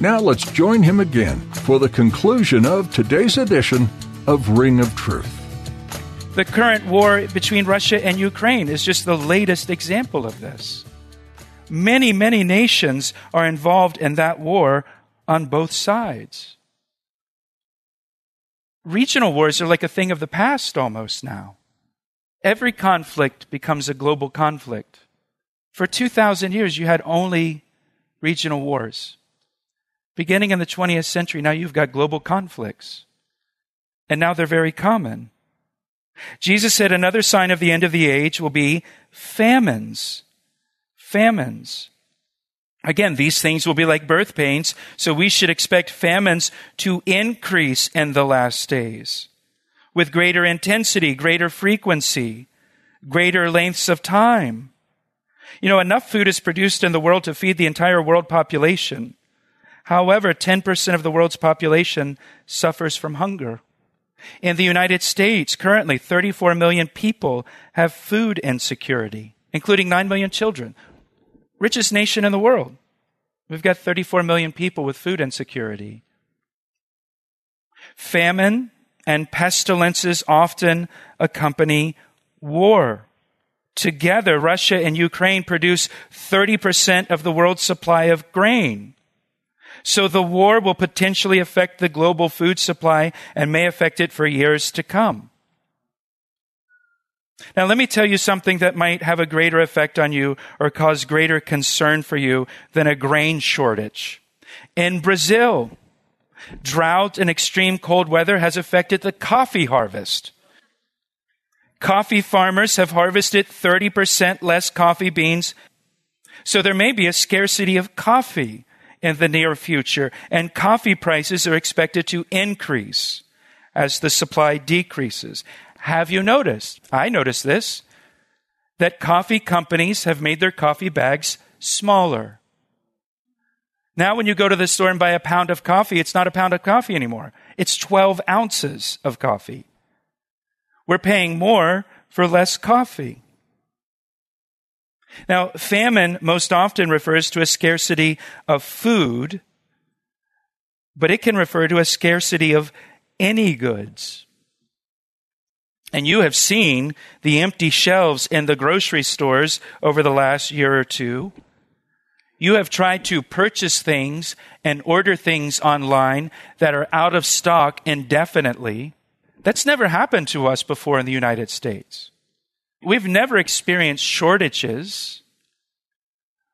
Now 0.00 0.18
let's 0.20 0.50
join 0.52 0.82
him 0.82 1.00
again 1.00 1.40
for 1.64 1.78
the 1.78 1.88
conclusion 1.88 2.66
of 2.66 2.92
today's 2.92 3.38
edition 3.38 3.88
of 4.26 4.58
Ring 4.58 4.80
of 4.80 4.94
Truth. 4.94 5.32
The 6.34 6.44
current 6.44 6.86
war 6.86 7.26
between 7.32 7.64
Russia 7.64 8.04
and 8.04 8.18
Ukraine 8.18 8.68
is 8.68 8.84
just 8.84 9.06
the 9.06 9.16
latest 9.16 9.70
example 9.70 10.26
of 10.26 10.40
this. 10.40 10.84
Many, 11.70 12.12
many 12.12 12.44
nations 12.44 13.14
are 13.32 13.46
involved 13.46 13.96
in 13.98 14.16
that 14.16 14.38
war 14.38 14.84
on 15.26 15.46
both 15.46 15.72
sides 15.72 16.56
regional 18.86 19.32
wars 19.32 19.60
are 19.60 19.66
like 19.66 19.82
a 19.82 19.88
thing 19.88 20.10
of 20.10 20.20
the 20.20 20.28
past 20.28 20.78
almost 20.78 21.24
now. 21.24 21.56
Every 22.42 22.72
conflict 22.72 23.50
becomes 23.50 23.88
a 23.88 23.94
global 23.94 24.30
conflict. 24.30 25.00
For 25.72 25.86
2,000 25.86 26.52
years, 26.52 26.78
you 26.78 26.86
had 26.86 27.02
only 27.04 27.64
regional 28.20 28.60
wars. 28.60 29.16
Beginning 30.16 30.50
in 30.50 30.58
the 30.58 30.66
20th 30.66 31.04
century, 31.04 31.40
now 31.40 31.52
you've 31.52 31.72
got 31.72 31.92
global 31.92 32.18
conflicts. 32.18 33.04
And 34.08 34.18
now 34.18 34.34
they're 34.34 34.46
very 34.46 34.72
common. 34.72 35.30
Jesus 36.40 36.74
said 36.74 36.90
another 36.90 37.22
sign 37.22 37.50
of 37.50 37.60
the 37.60 37.70
end 37.70 37.84
of 37.84 37.92
the 37.92 38.08
age 38.08 38.40
will 38.40 38.50
be 38.50 38.82
famines. 39.10 40.24
Famines. 40.96 41.90
Again, 42.82 43.16
these 43.16 43.40
things 43.40 43.66
will 43.66 43.74
be 43.74 43.84
like 43.84 44.06
birth 44.06 44.34
pains, 44.34 44.74
so 44.96 45.12
we 45.12 45.28
should 45.28 45.50
expect 45.50 45.90
famines 45.90 46.50
to 46.78 47.02
increase 47.04 47.88
in 47.88 48.12
the 48.12 48.24
last 48.24 48.68
days 48.68 49.28
with 49.96 50.12
greater 50.12 50.44
intensity, 50.44 51.14
greater 51.14 51.48
frequency, 51.48 52.46
greater 53.08 53.50
lengths 53.50 53.88
of 53.88 54.02
time. 54.02 54.70
You 55.62 55.70
know, 55.70 55.80
enough 55.80 56.10
food 56.10 56.28
is 56.28 56.38
produced 56.38 56.84
in 56.84 56.92
the 56.92 57.00
world 57.00 57.24
to 57.24 57.34
feed 57.34 57.56
the 57.56 57.64
entire 57.64 58.02
world 58.02 58.28
population. 58.28 59.14
However, 59.86 60.34
10% 60.34 60.94
of 60.94 61.02
the 61.04 61.10
world's 61.12 61.36
population 61.36 62.18
suffers 62.44 62.96
from 62.96 63.14
hunger. 63.14 63.60
In 64.42 64.56
the 64.56 64.64
United 64.64 65.02
States, 65.02 65.54
currently 65.54 65.96
34 65.96 66.56
million 66.56 66.88
people 66.88 67.46
have 67.74 67.92
food 67.92 68.38
insecurity, 68.40 69.36
including 69.52 69.88
9 69.88 70.08
million 70.08 70.30
children 70.30 70.74
richest 71.58 71.92
nation 71.92 72.24
in 72.24 72.32
the 72.32 72.38
world. 72.38 72.76
We've 73.48 73.62
got 73.62 73.78
34 73.78 74.22
million 74.22 74.52
people 74.52 74.84
with 74.84 74.96
food 74.96 75.20
insecurity. 75.20 76.02
Famine 77.94 78.72
and 79.06 79.30
pestilences 79.30 80.24
often 80.26 80.88
accompany 81.20 81.96
war. 82.40 83.06
Together, 83.76 84.38
Russia 84.38 84.76
and 84.84 84.96
Ukraine 84.96 85.44
produce 85.44 85.88
30% 86.10 87.10
of 87.10 87.22
the 87.22 87.32
world's 87.32 87.62
supply 87.62 88.04
of 88.04 88.30
grain. 88.32 88.95
So 89.86 90.08
the 90.08 90.20
war 90.20 90.58
will 90.58 90.74
potentially 90.74 91.38
affect 91.38 91.78
the 91.78 91.88
global 91.88 92.28
food 92.28 92.58
supply 92.58 93.12
and 93.36 93.52
may 93.52 93.66
affect 93.66 94.00
it 94.00 94.10
for 94.10 94.26
years 94.26 94.72
to 94.72 94.82
come. 94.82 95.30
Now, 97.56 97.66
let 97.66 97.78
me 97.78 97.86
tell 97.86 98.04
you 98.04 98.18
something 98.18 98.58
that 98.58 98.74
might 98.74 99.04
have 99.04 99.20
a 99.20 99.26
greater 99.26 99.60
effect 99.60 99.96
on 99.96 100.10
you 100.10 100.36
or 100.58 100.70
cause 100.70 101.04
greater 101.04 101.38
concern 101.38 102.02
for 102.02 102.16
you 102.16 102.48
than 102.72 102.88
a 102.88 102.96
grain 102.96 103.38
shortage. 103.38 104.20
In 104.74 104.98
Brazil, 104.98 105.70
drought 106.64 107.16
and 107.16 107.30
extreme 107.30 107.78
cold 107.78 108.08
weather 108.08 108.38
has 108.38 108.56
affected 108.56 109.02
the 109.02 109.12
coffee 109.12 109.66
harvest. 109.66 110.32
Coffee 111.78 112.22
farmers 112.22 112.74
have 112.74 112.90
harvested 112.90 113.46
30% 113.46 114.42
less 114.42 114.68
coffee 114.68 115.10
beans, 115.10 115.54
so 116.42 116.60
there 116.60 116.74
may 116.74 116.90
be 116.90 117.06
a 117.06 117.12
scarcity 117.12 117.76
of 117.76 117.94
coffee 117.94 118.65
in 119.02 119.16
the 119.16 119.28
near 119.28 119.54
future, 119.54 120.10
and 120.30 120.54
coffee 120.54 120.94
prices 120.94 121.46
are 121.46 121.54
expected 121.54 122.06
to 122.08 122.26
increase 122.30 123.22
as 123.74 124.00
the 124.00 124.10
supply 124.10 124.58
decreases. 124.58 125.44
Have 125.80 126.10
you 126.10 126.22
noticed? 126.22 126.80
I 126.90 127.08
noticed 127.08 127.44
this 127.44 127.82
that 128.78 129.00
coffee 129.00 129.40
companies 129.40 130.04
have 130.04 130.20
made 130.20 130.40
their 130.40 130.50
coffee 130.50 130.90
bags 130.90 131.38
smaller. 131.58 132.40
Now, 133.96 134.14
when 134.14 134.26
you 134.26 134.34
go 134.34 134.48
to 134.48 134.56
the 134.56 134.66
store 134.66 134.90
and 134.90 134.98
buy 134.98 135.12
a 135.12 135.20
pound 135.20 135.48
of 135.48 135.64
coffee, 135.64 135.98
it's 135.98 136.14
not 136.14 136.26
a 136.26 136.30
pound 136.30 136.52
of 136.52 136.62
coffee 136.62 136.94
anymore. 136.94 137.32
It's 137.56 137.78
12 137.78 138.20
ounces 138.28 138.98
of 139.02 139.18
coffee. 139.18 139.64
We're 140.86 140.98
paying 140.98 141.38
more 141.38 141.86
for 142.08 142.26
less 142.26 142.58
coffee. 142.58 143.22
Now, 145.28 145.48
famine 145.50 146.18
most 146.20 146.52
often 146.52 146.90
refers 146.90 147.30
to 147.30 147.40
a 147.40 147.46
scarcity 147.46 148.18
of 148.46 148.62
food, 148.62 149.40
but 150.96 151.10
it 151.10 151.22
can 151.22 151.36
refer 151.36 151.68
to 151.68 151.78
a 151.78 151.84
scarcity 151.84 152.52
of 152.52 152.72
any 153.18 153.54
goods. 153.54 154.26
And 155.92 156.06
you 156.06 156.20
have 156.20 156.34
seen 156.34 156.94
the 157.22 157.40
empty 157.40 157.70
shelves 157.70 158.26
in 158.26 158.46
the 158.46 158.56
grocery 158.56 159.02
stores 159.02 159.60
over 159.82 160.02
the 160.02 160.10
last 160.10 160.50
year 160.50 160.78
or 160.78 160.84
two. 160.84 161.32
You 162.38 162.54
have 162.54 162.68
tried 162.68 163.04
to 163.06 163.22
purchase 163.22 163.80
things 163.80 164.36
and 164.62 164.82
order 164.84 165.16
things 165.16 165.58
online 165.60 166.30
that 166.58 166.74
are 166.74 166.88
out 166.92 167.14
of 167.14 167.24
stock 167.24 167.80
indefinitely. 167.86 168.94
That's 169.42 169.64
never 169.64 169.88
happened 169.88 170.28
to 170.28 170.46
us 170.46 170.62
before 170.62 170.98
in 170.98 171.06
the 171.06 171.12
United 171.12 171.48
States. 171.48 172.10
We've 172.82 173.06
never 173.06 173.36
experienced 173.38 174.04
shortages. 174.04 175.22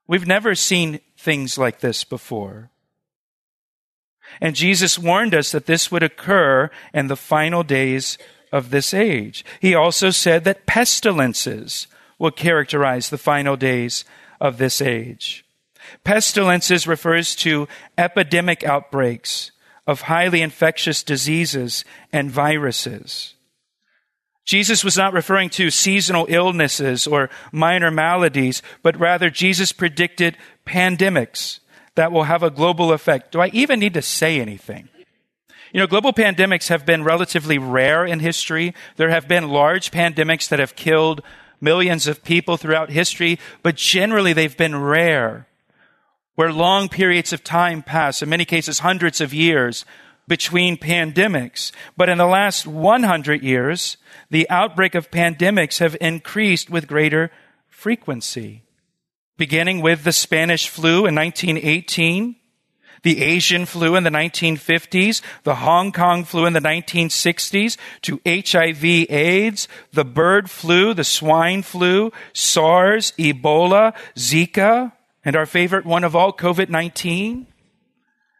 We've 0.06 0.26
never 0.26 0.54
seen 0.54 1.00
things 1.16 1.58
like 1.58 1.80
this 1.80 2.04
before. 2.04 2.70
And 4.40 4.56
Jesus 4.56 4.98
warned 4.98 5.34
us 5.34 5.52
that 5.52 5.66
this 5.66 5.90
would 5.90 6.02
occur 6.02 6.70
in 6.94 7.08
the 7.08 7.16
final 7.16 7.62
days 7.62 8.18
of 8.50 8.70
this 8.70 8.94
age. 8.94 9.44
He 9.60 9.74
also 9.74 10.10
said 10.10 10.44
that 10.44 10.66
pestilences 10.66 11.86
will 12.18 12.30
characterize 12.30 13.10
the 13.10 13.18
final 13.18 13.56
days 13.56 14.04
of 14.40 14.58
this 14.58 14.80
age. 14.80 15.44
Pestilences 16.04 16.86
refers 16.86 17.34
to 17.36 17.68
epidemic 17.98 18.64
outbreaks 18.64 19.50
of 19.86 20.02
highly 20.02 20.40
infectious 20.40 21.02
diseases 21.02 21.84
and 22.12 22.30
viruses. 22.30 23.34
Jesus 24.44 24.82
was 24.82 24.96
not 24.96 25.12
referring 25.12 25.50
to 25.50 25.70
seasonal 25.70 26.26
illnesses 26.28 27.06
or 27.06 27.30
minor 27.52 27.90
maladies, 27.90 28.62
but 28.82 28.98
rather 28.98 29.30
Jesus 29.30 29.72
predicted 29.72 30.36
pandemics 30.66 31.60
that 31.94 32.10
will 32.10 32.24
have 32.24 32.42
a 32.42 32.50
global 32.50 32.92
effect. 32.92 33.32
Do 33.32 33.40
I 33.40 33.48
even 33.52 33.78
need 33.78 33.94
to 33.94 34.02
say 34.02 34.40
anything? 34.40 34.88
You 35.72 35.80
know, 35.80 35.86
global 35.86 36.12
pandemics 36.12 36.68
have 36.68 36.84
been 36.84 37.04
relatively 37.04 37.56
rare 37.56 38.04
in 38.04 38.20
history. 38.20 38.74
There 38.96 39.10
have 39.10 39.28
been 39.28 39.48
large 39.48 39.90
pandemics 39.90 40.48
that 40.48 40.58
have 40.58 40.76
killed 40.76 41.22
millions 41.60 42.06
of 42.06 42.24
people 42.24 42.56
throughout 42.56 42.90
history, 42.90 43.38
but 43.62 43.76
generally 43.76 44.32
they've 44.32 44.56
been 44.56 44.78
rare, 44.78 45.46
where 46.34 46.52
long 46.52 46.88
periods 46.88 47.32
of 47.32 47.44
time 47.44 47.82
pass, 47.82 48.20
in 48.20 48.28
many 48.28 48.44
cases 48.44 48.80
hundreds 48.80 49.20
of 49.20 49.32
years, 49.32 49.86
between 50.28 50.76
pandemics. 50.76 51.72
But 51.96 52.08
in 52.08 52.18
the 52.18 52.26
last 52.26 52.66
100 52.66 53.42
years, 53.42 53.96
the 54.30 54.48
outbreak 54.48 54.94
of 54.94 55.10
pandemics 55.10 55.78
have 55.78 55.96
increased 56.00 56.70
with 56.70 56.86
greater 56.86 57.30
frequency. 57.68 58.62
Beginning 59.36 59.80
with 59.80 60.04
the 60.04 60.12
Spanish 60.12 60.68
flu 60.68 61.06
in 61.06 61.14
1918, 61.14 62.36
the 63.02 63.22
Asian 63.22 63.66
flu 63.66 63.96
in 63.96 64.04
the 64.04 64.10
1950s, 64.10 65.20
the 65.42 65.56
Hong 65.56 65.90
Kong 65.90 66.24
flu 66.24 66.46
in 66.46 66.52
the 66.52 66.60
1960s, 66.60 67.76
to 68.02 68.20
HIV 68.24 68.84
AIDS, 69.10 69.68
the 69.92 70.04
bird 70.04 70.48
flu, 70.48 70.94
the 70.94 71.04
swine 71.04 71.62
flu, 71.62 72.12
SARS, 72.32 73.12
Ebola, 73.18 73.94
Zika, 74.16 74.92
and 75.24 75.36
our 75.36 75.46
favorite 75.46 75.84
one 75.84 76.04
of 76.04 76.14
all, 76.14 76.32
COVID-19, 76.32 77.46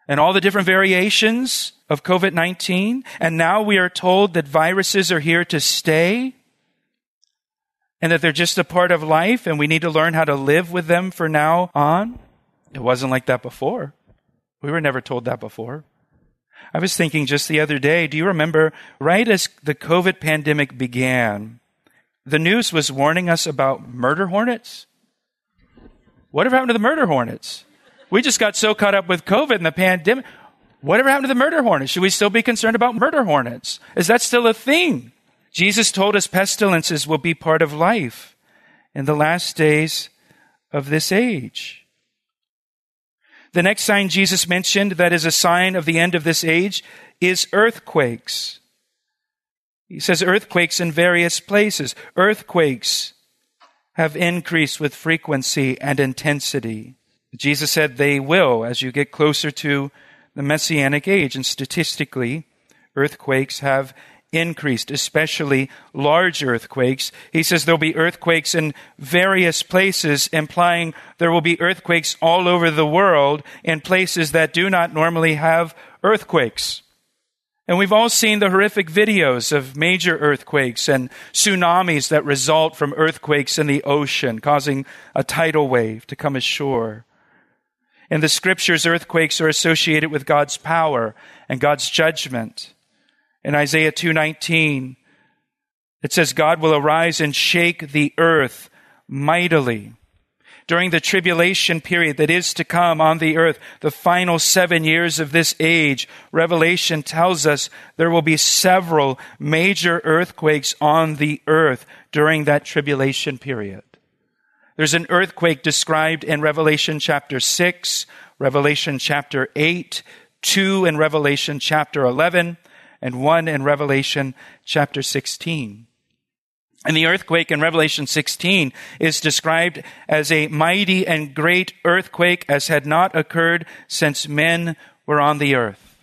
and 0.07 0.19
all 0.19 0.33
the 0.33 0.41
different 0.41 0.65
variations 0.65 1.73
of 1.89 2.03
COVID-19. 2.03 3.03
And 3.19 3.37
now 3.37 3.61
we 3.61 3.77
are 3.77 3.89
told 3.89 4.33
that 4.33 4.47
viruses 4.47 5.11
are 5.11 5.19
here 5.19 5.45
to 5.45 5.59
stay 5.59 6.35
and 8.01 8.11
that 8.11 8.21
they're 8.21 8.31
just 8.31 8.57
a 8.57 8.63
part 8.63 8.91
of 8.91 9.01
life 9.01 9.47
and 9.47 9.57
we 9.57 9.67
need 9.67 9.81
to 9.81 9.89
learn 9.89 10.13
how 10.13 10.25
to 10.25 10.35
live 10.35 10.71
with 10.71 10.87
them 10.87 11.11
for 11.11 11.29
now 11.29 11.71
on. 11.73 12.19
It 12.73 12.81
wasn't 12.81 13.11
like 13.11 13.27
that 13.27 13.41
before. 13.41 13.93
We 14.61 14.71
were 14.71 14.81
never 14.81 15.01
told 15.01 15.25
that 15.25 15.39
before. 15.39 15.83
I 16.73 16.79
was 16.79 16.95
thinking 16.97 17.25
just 17.25 17.47
the 17.47 17.59
other 17.59 17.79
day, 17.79 18.07
do 18.07 18.17
you 18.17 18.25
remember 18.25 18.73
right 18.99 19.27
as 19.27 19.49
the 19.61 19.75
COVID 19.75 20.19
pandemic 20.19 20.77
began, 20.77 21.59
the 22.25 22.39
news 22.39 22.71
was 22.73 22.91
warning 22.91 23.29
us 23.29 23.45
about 23.45 23.93
murder 23.93 24.27
hornets? 24.27 24.87
Whatever 26.31 26.55
happened 26.55 26.69
to 26.69 26.73
the 26.73 26.79
murder 26.79 27.05
hornets? 27.05 27.65
We 28.13 28.21
just 28.21 28.39
got 28.39 28.55
so 28.55 28.75
caught 28.75 28.93
up 28.93 29.09
with 29.09 29.25
COVID 29.25 29.55
and 29.55 29.65
the 29.65 29.71
pandemic. 29.71 30.23
Whatever 30.81 31.09
happened 31.09 31.23
to 31.23 31.33
the 31.33 31.39
murder 31.39 31.63
hornets? 31.63 31.91
Should 31.91 32.03
we 32.03 32.11
still 32.11 32.29
be 32.29 32.43
concerned 32.43 32.75
about 32.75 32.93
murder 32.93 33.23
hornets? 33.23 33.79
Is 33.95 34.05
that 34.05 34.21
still 34.21 34.45
a 34.45 34.53
thing? 34.53 35.13
Jesus 35.51 35.91
told 35.91 36.15
us 36.15 36.27
pestilences 36.27 37.07
will 37.07 37.17
be 37.17 37.33
part 37.33 37.63
of 37.63 37.73
life 37.73 38.35
in 38.93 39.05
the 39.05 39.15
last 39.15 39.55
days 39.55 40.09
of 40.71 40.91
this 40.91 41.11
age. 41.11 41.87
The 43.53 43.63
next 43.63 43.81
sign 43.81 44.09
Jesus 44.09 44.47
mentioned 44.47 44.91
that 44.91 45.11
is 45.11 45.25
a 45.25 45.31
sign 45.31 45.75
of 45.75 45.85
the 45.85 45.97
end 45.97 46.13
of 46.13 46.23
this 46.23 46.43
age 46.43 46.83
is 47.19 47.47
earthquakes. 47.51 48.59
He 49.87 49.99
says 49.99 50.21
earthquakes 50.21 50.79
in 50.79 50.91
various 50.91 51.39
places. 51.39 51.95
Earthquakes 52.15 53.13
have 53.93 54.15
increased 54.15 54.79
with 54.79 54.93
frequency 54.93 55.81
and 55.81 55.99
intensity. 55.99 56.97
Jesus 57.35 57.71
said 57.71 57.97
they 57.97 58.19
will 58.19 58.63
as 58.63 58.81
you 58.81 58.91
get 58.91 59.11
closer 59.11 59.51
to 59.51 59.91
the 60.35 60.43
messianic 60.43 61.07
age. 61.07 61.35
And 61.35 61.45
statistically, 61.45 62.45
earthquakes 62.95 63.59
have 63.59 63.93
increased, 64.31 64.91
especially 64.91 65.69
large 65.93 66.43
earthquakes. 66.43 67.11
He 67.31 67.43
says 67.43 67.65
there'll 67.65 67.77
be 67.77 67.95
earthquakes 67.95 68.55
in 68.55 68.73
various 68.97 69.63
places, 69.63 70.27
implying 70.33 70.93
there 71.19 71.31
will 71.31 71.41
be 71.41 71.61
earthquakes 71.61 72.17
all 72.21 72.47
over 72.47 72.71
the 72.71 72.87
world 72.87 73.43
in 73.63 73.79
places 73.79 74.31
that 74.31 74.53
do 74.53 74.69
not 74.69 74.93
normally 74.93 75.35
have 75.35 75.75
earthquakes. 76.03 76.81
And 77.65 77.77
we've 77.77 77.93
all 77.93 78.09
seen 78.09 78.39
the 78.39 78.49
horrific 78.49 78.89
videos 78.91 79.53
of 79.53 79.77
major 79.77 80.17
earthquakes 80.17 80.89
and 80.89 81.09
tsunamis 81.31 82.09
that 82.09 82.25
result 82.25 82.75
from 82.75 82.93
earthquakes 82.97 83.57
in 83.57 83.67
the 83.67 83.83
ocean, 83.83 84.39
causing 84.39 84.85
a 85.15 85.23
tidal 85.23 85.69
wave 85.69 86.05
to 86.07 86.15
come 86.15 86.35
ashore. 86.35 87.05
In 88.09 88.21
the 88.21 88.29
scriptures, 88.29 88.85
earthquakes 88.85 89.39
are 89.41 89.47
associated 89.47 90.11
with 90.11 90.25
God's 90.25 90.57
power 90.57 91.15
and 91.49 91.59
God's 91.59 91.89
judgment. 91.89 92.73
In 93.43 93.55
Isaiah 93.55 93.91
2:19, 93.91 94.95
it 96.01 96.13
says 96.13 96.33
God 96.33 96.59
will 96.59 96.75
arise 96.75 97.21
and 97.21 97.35
shake 97.35 97.91
the 97.91 98.13
earth 98.17 98.69
mightily. 99.07 99.93
During 100.65 100.91
the 100.91 101.01
tribulation 101.01 101.81
period 101.81 102.17
that 102.17 102.29
is 102.29 102.53
to 102.53 102.63
come 102.63 103.01
on 103.01 103.17
the 103.17 103.37
earth, 103.37 103.59
the 103.81 103.91
final 103.91 104.39
seven 104.39 104.85
years 104.85 105.19
of 105.19 105.31
this 105.31 105.53
age, 105.59 106.07
Revelation 106.31 107.03
tells 107.03 107.45
us 107.45 107.69
there 107.97 108.09
will 108.09 108.21
be 108.21 108.37
several 108.37 109.19
major 109.39 110.01
earthquakes 110.05 110.73
on 110.79 111.15
the 111.15 111.41
earth 111.47 111.85
during 112.11 112.45
that 112.45 112.63
tribulation 112.63 113.37
period. 113.37 113.83
There's 114.75 114.95
an 114.95 115.05
earthquake 115.09 115.61
described 115.61 116.23
in 116.23 116.41
Revelation 116.41 116.99
chapter 116.99 117.39
6, 117.39 118.05
Revelation 118.39 118.97
chapter 118.97 119.49
8, 119.55 120.01
2 120.41 120.85
in 120.85 120.97
Revelation 120.97 121.59
chapter 121.59 122.03
11, 122.03 122.57
and 122.99 123.21
one 123.21 123.47
in 123.47 123.63
Revelation 123.63 124.33
chapter 124.65 125.03
16. 125.03 125.85
And 126.85 126.97
the 126.97 127.05
earthquake 127.05 127.51
in 127.51 127.61
Revelation 127.61 128.07
16 128.07 128.73
is 128.99 129.21
described 129.21 129.83
as 130.09 130.31
a 130.31 130.47
mighty 130.47 131.05
and 131.05 131.35
great 131.35 131.73
earthquake 131.85 132.43
as 132.49 132.67
had 132.67 132.85
not 132.85 133.15
occurred 133.15 133.65
since 133.87 134.27
men 134.27 134.75
were 135.05 135.21
on 135.21 135.37
the 135.37 135.53
earth. 135.53 135.95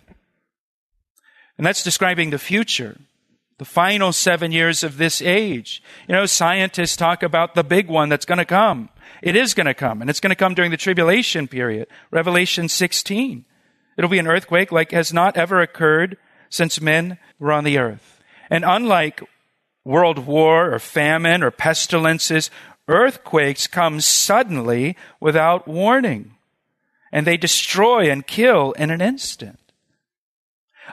And 1.57 1.67
that's 1.67 1.83
describing 1.83 2.29
the 2.29 2.39
future, 2.39 2.97
the 3.61 3.65
final 3.65 4.11
seven 4.11 4.51
years 4.51 4.83
of 4.83 4.97
this 4.97 5.21
age. 5.21 5.83
You 6.07 6.15
know, 6.15 6.25
scientists 6.25 6.95
talk 6.95 7.21
about 7.21 7.53
the 7.53 7.63
big 7.63 7.89
one 7.89 8.09
that's 8.09 8.25
going 8.25 8.39
to 8.39 8.43
come. 8.43 8.89
It 9.21 9.35
is 9.35 9.53
going 9.53 9.67
to 9.67 9.75
come, 9.75 10.01
and 10.01 10.09
it's 10.09 10.19
going 10.19 10.31
to 10.31 10.35
come 10.35 10.55
during 10.55 10.71
the 10.71 10.77
tribulation 10.77 11.47
period. 11.47 11.87
Revelation 12.09 12.67
16. 12.67 13.45
It'll 13.95 14.09
be 14.09 14.17
an 14.17 14.25
earthquake 14.25 14.71
like 14.71 14.89
has 14.93 15.13
not 15.13 15.37
ever 15.37 15.61
occurred 15.61 16.17
since 16.49 16.81
men 16.81 17.19
were 17.37 17.51
on 17.51 17.63
the 17.63 17.77
earth. 17.77 18.19
And 18.49 18.65
unlike 18.65 19.21
world 19.85 20.25
war 20.25 20.73
or 20.73 20.79
famine 20.79 21.43
or 21.43 21.51
pestilences, 21.51 22.49
earthquakes 22.87 23.67
come 23.67 24.01
suddenly 24.01 24.97
without 25.19 25.67
warning. 25.67 26.33
And 27.11 27.27
they 27.27 27.37
destroy 27.37 28.09
and 28.09 28.25
kill 28.25 28.71
in 28.71 28.89
an 28.89 29.01
instant. 29.01 29.60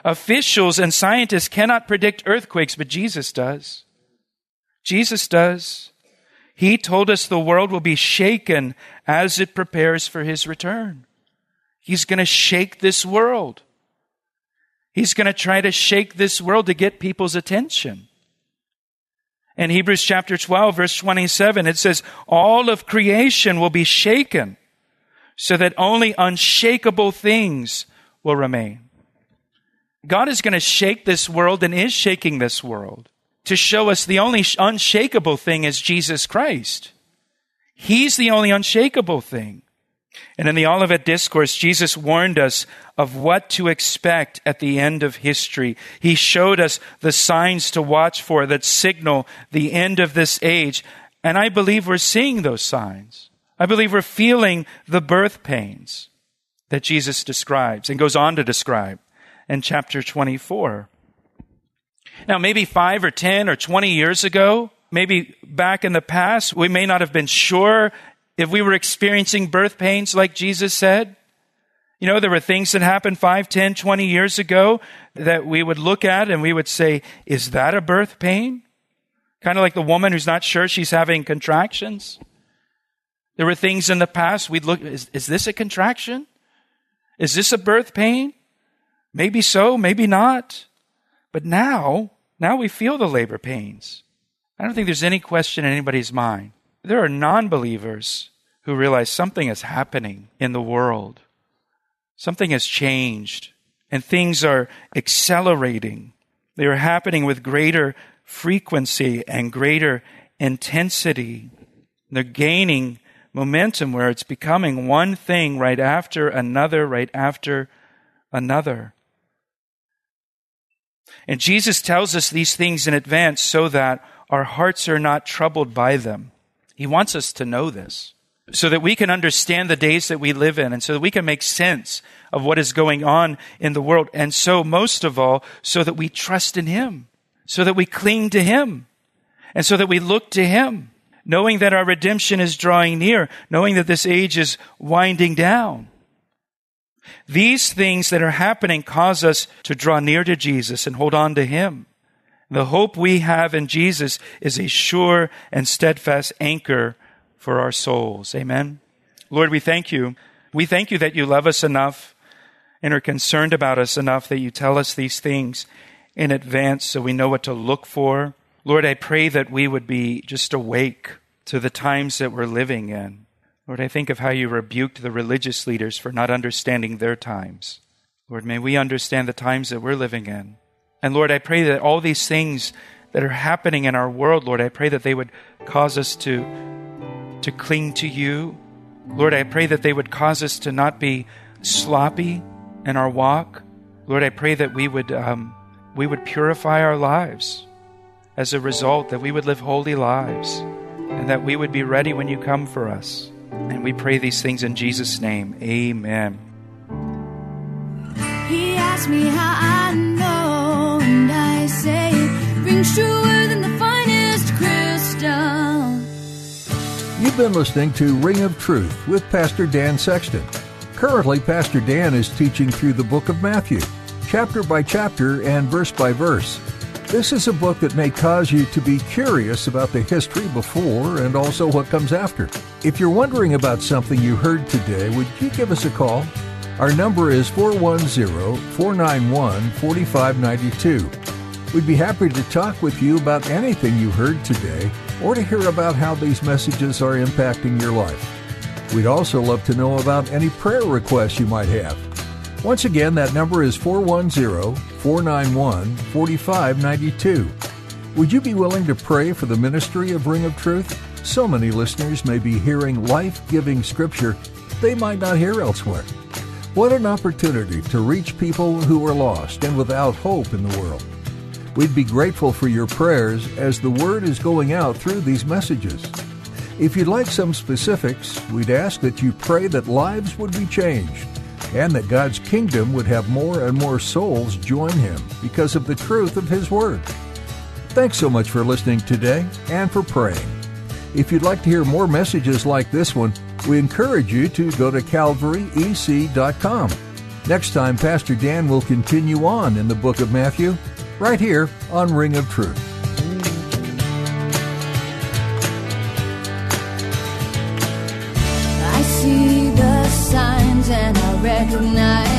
Officials 0.05 0.79
and 0.79 0.93
scientists 0.93 1.47
cannot 1.47 1.87
predict 1.87 2.23
earthquakes, 2.25 2.75
but 2.75 2.87
Jesus 2.87 3.31
does. 3.31 3.83
Jesus 4.83 5.27
does. 5.27 5.91
He 6.55 6.77
told 6.77 7.09
us 7.09 7.27
the 7.27 7.39
world 7.39 7.71
will 7.71 7.79
be 7.79 7.95
shaken 7.95 8.75
as 9.07 9.39
it 9.39 9.55
prepares 9.55 10.07
for 10.07 10.23
his 10.23 10.47
return. 10.47 11.05
He's 11.79 12.05
going 12.05 12.19
to 12.19 12.25
shake 12.25 12.79
this 12.79 13.05
world. 13.05 13.61
He's 14.91 15.13
going 15.13 15.27
to 15.27 15.33
try 15.33 15.61
to 15.61 15.71
shake 15.71 16.15
this 16.15 16.41
world 16.41 16.65
to 16.65 16.73
get 16.73 16.99
people's 16.99 17.35
attention. 17.35 18.07
In 19.57 19.69
Hebrews 19.69 20.03
chapter 20.03 20.37
12, 20.37 20.75
verse 20.75 20.95
27, 20.95 21.67
it 21.67 21.77
says, 21.77 22.03
All 22.27 22.69
of 22.69 22.85
creation 22.85 23.59
will 23.59 23.69
be 23.69 23.83
shaken 23.83 24.57
so 25.35 25.55
that 25.57 25.73
only 25.77 26.13
unshakable 26.17 27.11
things 27.11 27.85
will 28.23 28.35
remain. 28.35 28.88
God 30.07 30.29
is 30.29 30.41
going 30.41 30.53
to 30.53 30.59
shake 30.59 31.05
this 31.05 31.29
world 31.29 31.63
and 31.63 31.73
is 31.73 31.93
shaking 31.93 32.39
this 32.39 32.63
world 32.63 33.09
to 33.45 33.55
show 33.55 33.89
us 33.89 34.05
the 34.05 34.19
only 34.19 34.43
unshakable 34.57 35.37
thing 35.37 35.63
is 35.63 35.81
Jesus 35.81 36.27
Christ. 36.27 36.91
He's 37.73 38.17
the 38.17 38.29
only 38.29 38.51
unshakable 38.51 39.21
thing. 39.21 39.63
And 40.37 40.47
in 40.47 40.55
the 40.55 40.65
Olivet 40.65 41.05
Discourse, 41.05 41.55
Jesus 41.55 41.97
warned 41.97 42.37
us 42.37 42.65
of 42.97 43.15
what 43.15 43.49
to 43.51 43.67
expect 43.67 44.41
at 44.45 44.59
the 44.59 44.79
end 44.79 45.03
of 45.03 45.17
history. 45.17 45.77
He 45.99 46.15
showed 46.15 46.59
us 46.59 46.79
the 46.99 47.11
signs 47.11 47.71
to 47.71 47.81
watch 47.81 48.21
for 48.21 48.45
that 48.45 48.63
signal 48.63 49.27
the 49.51 49.73
end 49.73 49.99
of 49.99 50.13
this 50.13 50.39
age. 50.41 50.83
And 51.23 51.37
I 51.37 51.49
believe 51.49 51.87
we're 51.87 51.97
seeing 51.97 52.41
those 52.41 52.61
signs. 52.61 53.29
I 53.57 53.65
believe 53.65 53.91
we're 53.91 54.01
feeling 54.01 54.65
the 54.87 55.01
birth 55.01 55.43
pains 55.43 56.09
that 56.69 56.83
Jesus 56.83 57.23
describes 57.23 57.89
and 57.89 57.99
goes 57.99 58.15
on 58.15 58.35
to 58.35 58.43
describe 58.43 58.99
in 59.49 59.61
chapter 59.61 60.03
24. 60.03 60.87
Now, 62.27 62.37
maybe 62.37 62.65
five 62.65 63.03
or 63.03 63.11
10 63.11 63.49
or 63.49 63.55
20 63.55 63.91
years 63.91 64.23
ago, 64.23 64.71
maybe 64.91 65.35
back 65.43 65.83
in 65.83 65.93
the 65.93 66.01
past, 66.01 66.55
we 66.55 66.67
may 66.67 66.85
not 66.85 67.01
have 67.01 67.11
been 67.11 67.25
sure 67.25 67.91
if 68.37 68.49
we 68.49 68.61
were 68.61 68.73
experiencing 68.73 69.47
birth 69.47 69.77
pains 69.77 70.15
like 70.15 70.35
Jesus 70.35 70.73
said. 70.73 71.15
You 71.99 72.07
know, 72.07 72.19
there 72.19 72.29
were 72.29 72.39
things 72.39 72.71
that 72.71 72.81
happened 72.81 73.17
5, 73.17 73.49
10, 73.49 73.73
20 73.73 74.05
years 74.05 74.39
ago 74.39 74.79
that 75.15 75.45
we 75.45 75.63
would 75.63 75.79
look 75.79 76.05
at 76.05 76.29
and 76.29 76.41
we 76.41 76.53
would 76.53 76.67
say, 76.67 77.01
is 77.25 77.51
that 77.51 77.73
a 77.73 77.81
birth 77.81 78.19
pain? 78.19 78.63
Kind 79.41 79.57
of 79.57 79.61
like 79.61 79.73
the 79.73 79.81
woman 79.81 80.13
who's 80.13 80.27
not 80.27 80.43
sure 80.43 80.67
she's 80.67 80.91
having 80.91 81.23
contractions. 81.23 82.19
There 83.35 83.45
were 83.45 83.55
things 83.55 83.89
in 83.89 83.99
the 83.99 84.07
past 84.07 84.49
we'd 84.49 84.65
look, 84.65 84.81
is, 84.81 85.09
is 85.13 85.27
this 85.27 85.47
a 85.47 85.53
contraction? 85.53 86.27
Is 87.17 87.35
this 87.35 87.51
a 87.51 87.57
birth 87.57 87.93
pain? 87.93 88.33
Maybe 89.13 89.41
so, 89.41 89.77
maybe 89.77 90.07
not. 90.07 90.65
But 91.31 91.45
now, 91.45 92.11
now 92.39 92.55
we 92.55 92.67
feel 92.67 92.97
the 92.97 93.07
labor 93.07 93.37
pains. 93.37 94.03
I 94.57 94.63
don't 94.63 94.73
think 94.73 94.87
there's 94.87 95.03
any 95.03 95.19
question 95.19 95.65
in 95.65 95.71
anybody's 95.71 96.13
mind. 96.13 96.51
There 96.83 97.03
are 97.03 97.09
non 97.09 97.49
believers 97.49 98.29
who 98.61 98.75
realize 98.75 99.09
something 99.09 99.47
is 99.47 99.63
happening 99.63 100.29
in 100.39 100.51
the 100.51 100.61
world. 100.61 101.21
Something 102.15 102.51
has 102.51 102.65
changed, 102.65 103.53
and 103.89 104.03
things 104.03 104.43
are 104.43 104.67
accelerating. 104.95 106.13
They 106.55 106.65
are 106.65 106.75
happening 106.75 107.25
with 107.25 107.43
greater 107.43 107.95
frequency 108.23 109.25
and 109.27 109.51
greater 109.51 110.03
intensity. 110.39 111.49
They're 112.11 112.23
gaining 112.23 112.99
momentum 113.33 113.93
where 113.93 114.09
it's 114.09 114.23
becoming 114.23 114.87
one 114.87 115.15
thing 115.15 115.57
right 115.57 115.79
after 115.79 116.27
another, 116.27 116.85
right 116.85 117.09
after 117.13 117.69
another. 118.31 118.93
And 121.27 121.39
Jesus 121.39 121.81
tells 121.81 122.15
us 122.15 122.29
these 122.29 122.55
things 122.55 122.87
in 122.87 122.93
advance 122.93 123.41
so 123.41 123.69
that 123.69 124.03
our 124.29 124.43
hearts 124.43 124.87
are 124.87 124.99
not 124.99 125.25
troubled 125.25 125.73
by 125.73 125.97
them. 125.97 126.31
He 126.75 126.87
wants 126.87 127.15
us 127.15 127.33
to 127.33 127.45
know 127.45 127.69
this 127.69 128.13
so 128.51 128.69
that 128.69 128.81
we 128.81 128.95
can 128.95 129.09
understand 129.09 129.69
the 129.69 129.75
days 129.75 130.07
that 130.07 130.19
we 130.19 130.33
live 130.33 130.57
in 130.59 130.73
and 130.73 130.81
so 130.81 130.93
that 130.93 130.99
we 130.99 131.11
can 131.11 131.25
make 131.25 131.41
sense 131.41 132.01
of 132.31 132.43
what 132.43 132.59
is 132.59 132.73
going 132.73 133.03
on 133.03 133.37
in 133.59 133.73
the 133.73 133.81
world. 133.81 134.09
And 134.13 134.33
so, 134.33 134.63
most 134.63 135.03
of 135.03 135.19
all, 135.19 135.43
so 135.61 135.83
that 135.83 135.95
we 135.95 136.09
trust 136.09 136.57
in 136.57 136.65
Him, 136.65 137.07
so 137.45 137.63
that 137.63 137.75
we 137.75 137.85
cling 137.85 138.29
to 138.31 138.43
Him, 138.43 138.87
and 139.53 139.65
so 139.65 139.77
that 139.77 139.89
we 139.89 139.99
look 139.99 140.29
to 140.31 140.45
Him, 140.45 140.91
knowing 141.25 141.59
that 141.59 141.73
our 141.73 141.85
redemption 141.85 142.39
is 142.39 142.57
drawing 142.57 142.99
near, 142.99 143.29
knowing 143.49 143.75
that 143.75 143.87
this 143.87 144.05
age 144.05 144.37
is 144.37 144.57
winding 144.77 145.35
down. 145.35 145.87
These 147.27 147.73
things 147.73 148.09
that 148.09 148.21
are 148.21 148.31
happening 148.31 148.83
cause 148.83 149.23
us 149.23 149.47
to 149.63 149.75
draw 149.75 149.99
near 149.99 150.23
to 150.23 150.35
Jesus 150.35 150.87
and 150.87 150.95
hold 150.95 151.13
on 151.13 151.35
to 151.35 151.45
Him. 151.45 151.85
The 152.51 152.65
hope 152.65 152.97
we 152.97 153.19
have 153.19 153.53
in 153.53 153.67
Jesus 153.67 154.17
is 154.41 154.59
a 154.59 154.67
sure 154.67 155.29
and 155.51 155.67
steadfast 155.67 156.33
anchor 156.39 156.95
for 157.37 157.59
our 157.59 157.71
souls. 157.71 158.33
Amen. 158.33 158.79
Lord, 159.29 159.51
we 159.51 159.59
thank 159.59 159.91
you. 159.91 160.15
We 160.53 160.65
thank 160.65 160.89
you 160.89 160.97
that 160.97 161.15
you 161.15 161.25
love 161.25 161.45
us 161.45 161.63
enough 161.63 162.15
and 162.81 162.93
are 162.93 163.01
concerned 163.01 163.53
about 163.53 163.77
us 163.77 163.97
enough 163.97 164.27
that 164.29 164.39
you 164.39 164.49
tell 164.49 164.77
us 164.77 164.93
these 164.93 165.19
things 165.19 165.67
in 166.15 166.31
advance 166.31 166.85
so 166.85 167.01
we 167.01 167.13
know 167.13 167.29
what 167.29 167.43
to 167.43 167.53
look 167.53 167.85
for. 167.85 168.33
Lord, 168.65 168.85
I 168.85 168.93
pray 168.93 169.29
that 169.29 169.51
we 169.51 169.67
would 169.67 169.85
be 169.85 170.21
just 170.21 170.53
awake 170.53 171.17
to 171.45 171.59
the 171.59 171.69
times 171.69 172.17
that 172.17 172.31
we're 172.31 172.45
living 172.45 172.89
in. 172.89 173.25
Lord, 173.69 173.81
I 173.81 173.87
think 173.87 174.09
of 174.09 174.17
how 174.17 174.31
you 174.31 174.49
rebuked 174.49 175.03
the 175.03 175.11
religious 175.11 175.67
leaders 175.67 175.95
for 175.95 176.11
not 176.11 176.31
understanding 176.31 176.97
their 176.97 177.15
times. 177.15 177.81
Lord, 178.27 178.43
may 178.43 178.57
we 178.57 178.75
understand 178.75 179.27
the 179.27 179.31
times 179.31 179.69
that 179.69 179.79
we're 179.79 179.93
living 179.93 180.25
in. 180.25 180.55
And 181.03 181.13
Lord, 181.13 181.29
I 181.29 181.37
pray 181.37 181.61
that 181.61 181.79
all 181.79 182.01
these 182.01 182.27
things 182.27 182.73
that 183.11 183.23
are 183.23 183.29
happening 183.29 183.85
in 183.85 183.93
our 183.93 184.09
world, 184.09 184.45
Lord, 184.45 184.59
I 184.59 184.69
pray 184.69 184.89
that 184.89 185.03
they 185.03 185.13
would 185.13 185.31
cause 185.65 185.99
us 185.99 186.15
to, 186.15 186.43
to 187.43 187.51
cling 187.51 187.93
to 187.93 188.07
you. 188.07 188.57
Lord, 189.07 189.35
I 189.35 189.43
pray 189.43 189.67
that 189.67 189.83
they 189.83 189.93
would 189.93 190.09
cause 190.09 190.41
us 190.41 190.57
to 190.59 190.71
not 190.71 190.99
be 190.99 191.27
sloppy 191.61 192.41
in 192.87 192.97
our 192.97 193.07
walk. 193.07 193.61
Lord, 194.07 194.23
I 194.23 194.29
pray 194.29 194.55
that 194.55 194.73
we 194.73 194.87
would, 194.87 195.11
um, 195.11 195.53
we 195.95 196.07
would 196.07 196.25
purify 196.25 196.81
our 196.81 196.97
lives 196.97 197.67
as 198.35 198.51
a 198.51 198.59
result, 198.59 199.09
that 199.09 199.21
we 199.21 199.31
would 199.31 199.45
live 199.45 199.59
holy 199.59 199.93
lives, 199.93 200.57
and 200.57 201.29
that 201.29 201.43
we 201.43 201.55
would 201.55 201.71
be 201.71 201.83
ready 201.83 202.13
when 202.13 202.27
you 202.27 202.39
come 202.39 202.65
for 202.65 202.87
us. 202.87 203.28
And 203.69 203.83
we 203.83 203.93
pray 203.93 204.17
these 204.17 204.41
things 204.41 204.63
in 204.63 204.75
Jesus' 204.75 205.19
name. 205.21 205.55
Amen. 205.61 206.39
He 208.47 208.75
asked 208.75 209.09
me 209.09 209.27
how 209.27 209.55
I 209.89 209.93
know, 209.93 210.99
and 211.01 211.31
I 211.31 211.67
say 211.67 212.11
it 212.11 212.57
rings 212.63 212.95
truer 212.95 213.47
than 213.47 213.61
the 213.61 213.77
finest 213.77 214.53
crystal. 214.55 215.99
You've 217.21 217.37
been 217.37 217.53
listening 217.53 217.93
to 217.93 218.15
Ring 218.17 218.41
of 218.41 218.57
Truth 218.57 219.07
with 219.07 219.29
Pastor 219.29 219.67
Dan 219.67 219.97
Sexton. 219.97 220.43
Currently, 220.95 221.39
Pastor 221.39 221.79
Dan 221.79 222.13
is 222.13 222.29
teaching 222.29 222.69
through 222.69 222.93
the 222.93 223.03
book 223.03 223.29
of 223.29 223.41
Matthew, 223.41 223.81
chapter 224.27 224.63
by 224.63 224.83
chapter 224.83 225.43
and 225.43 225.67
verse 225.67 225.91
by 225.91 226.11
verse. 226.11 226.59
This 227.09 227.33
is 227.33 227.47
a 227.47 227.53
book 227.53 227.79
that 227.79 227.95
may 227.95 228.11
cause 228.11 228.51
you 228.51 228.65
to 228.65 228.79
be 228.79 228.99
curious 228.99 229.65
about 229.65 229.91
the 229.91 230.03
history 230.03 230.47
before 230.49 231.17
and 231.23 231.35
also 231.35 231.65
what 231.65 231.87
comes 231.87 232.13
after. 232.13 232.47
If 232.83 232.99
you're 232.99 233.09
wondering 233.09 233.55
about 233.55 233.81
something 233.81 234.21
you 234.21 234.35
heard 234.35 234.67
today, 234.67 235.09
would 235.09 235.25
you 235.39 235.49
give 235.49 235.71
us 235.71 235.85
a 235.85 235.89
call? 235.89 236.23
Our 236.77 236.93
number 236.93 237.31
is 237.31 237.49
410 237.49 238.57
491 238.73 239.71
4592. 239.71 241.09
We'd 241.73 241.87
be 241.87 241.95
happy 241.95 242.29
to 242.29 242.43
talk 242.51 242.79
with 242.83 243.01
you 243.01 243.17
about 243.17 243.49
anything 243.49 243.97
you 243.97 244.11
heard 244.11 244.45
today 244.45 244.91
or 245.23 245.33
to 245.33 245.41
hear 245.41 245.67
about 245.67 245.95
how 245.95 246.13
these 246.13 246.43
messages 246.43 247.01
are 247.01 247.15
impacting 247.15 247.81
your 247.81 247.91
life. 247.91 248.93
We'd 248.93 249.07
also 249.07 249.41
love 249.41 249.63
to 249.65 249.73
know 249.73 249.97
about 249.97 250.31
any 250.31 250.51
prayer 250.51 250.83
requests 250.83 251.39
you 251.39 251.47
might 251.47 251.69
have. 251.69 252.08
Once 252.63 252.83
again, 252.83 253.15
that 253.15 253.33
number 253.33 253.63
is 253.63 253.77
410 253.77 254.75
491 254.99 255.95
4592. 255.95 257.49
Would 258.17 258.33
you 258.33 258.41
be 258.41 258.53
willing 258.53 258.85
to 258.85 258.95
pray 258.95 259.31
for 259.31 259.45
the 259.45 259.55
ministry 259.55 260.11
of 260.11 260.27
Ring 260.27 260.43
of 260.43 260.57
Truth? 260.57 261.25
So 261.25 261.47
many 261.47 261.71
listeners 261.71 262.25
may 262.25 262.37
be 262.37 262.59
hearing 262.59 263.05
life 263.05 263.47
giving 263.49 263.81
scripture 263.81 264.35
they 264.81 264.93
might 264.93 265.19
not 265.19 265.37
hear 265.37 265.61
elsewhere. 265.61 266.03
What 266.73 266.91
an 266.91 267.05
opportunity 267.05 267.81
to 267.83 268.01
reach 268.01 268.37
people 268.37 268.81
who 268.81 269.07
are 269.07 269.13
lost 269.13 269.63
and 269.63 269.77
without 269.77 270.15
hope 270.15 270.53
in 270.53 270.67
the 270.67 270.79
world. 270.79 271.03
We'd 271.77 271.95
be 271.95 272.03
grateful 272.03 272.51
for 272.51 272.67
your 272.67 272.87
prayers 272.87 273.47
as 273.57 273.79
the 273.79 273.89
word 273.89 274.23
is 274.23 274.37
going 274.37 274.73
out 274.73 274.97
through 274.97 275.21
these 275.21 275.45
messages. 275.45 276.03
If 276.77 276.97
you'd 276.97 277.07
like 277.07 277.27
some 277.27 277.53
specifics, 277.53 278.45
we'd 278.49 278.69
ask 278.69 278.99
that 278.99 279.21
you 279.21 279.31
pray 279.31 279.67
that 279.67 279.87
lives 279.87 280.37
would 280.37 280.51
be 280.51 280.65
changed 280.65 281.27
and 281.73 281.91
that 281.93 282.07
God's 282.07 282.39
kingdom 282.39 282.93
would 282.93 283.05
have 283.05 283.29
more 283.29 283.67
and 283.67 283.77
more 283.77 283.99
souls 283.99 284.55
join 284.57 284.91
him 284.91 285.21
because 285.41 285.75
of 285.75 285.85
the 285.85 285.95
truth 285.95 286.37
of 286.37 286.49
his 286.49 286.71
word. 286.71 287.01
Thanks 287.89 288.17
so 288.17 288.29
much 288.29 288.49
for 288.49 288.63
listening 288.63 288.99
today 288.99 289.45
and 289.69 289.91
for 289.91 290.03
praying. 290.03 290.37
If 291.15 291.31
you'd 291.31 291.41
like 291.41 291.63
to 291.63 291.69
hear 291.69 291.83
more 291.83 292.07
messages 292.07 292.65
like 292.65 292.91
this 292.91 293.15
one, 293.15 293.33
we 293.67 293.79
encourage 293.79 294.31
you 294.31 294.47
to 294.49 294.71
go 294.73 294.91
to 294.91 294.99
calvaryec.com. 294.99 296.91
Next 297.47 297.71
time, 297.73 297.97
Pastor 297.97 298.35
Dan 298.35 298.69
will 298.69 298.81
continue 298.81 299.45
on 299.45 299.77
in 299.77 299.87
the 299.87 299.95
book 299.95 300.19
of 300.19 300.31
Matthew, 300.31 300.77
right 301.19 301.39
here 301.39 301.67
on 301.91 302.13
Ring 302.13 302.35
of 302.35 302.47
Truth. 302.49 302.77
I 308.85 309.01
see 309.01 309.71
the 309.71 310.07
signs 310.09 310.58
and 310.91 311.17
I 311.17 311.41
recognize 311.43 312.38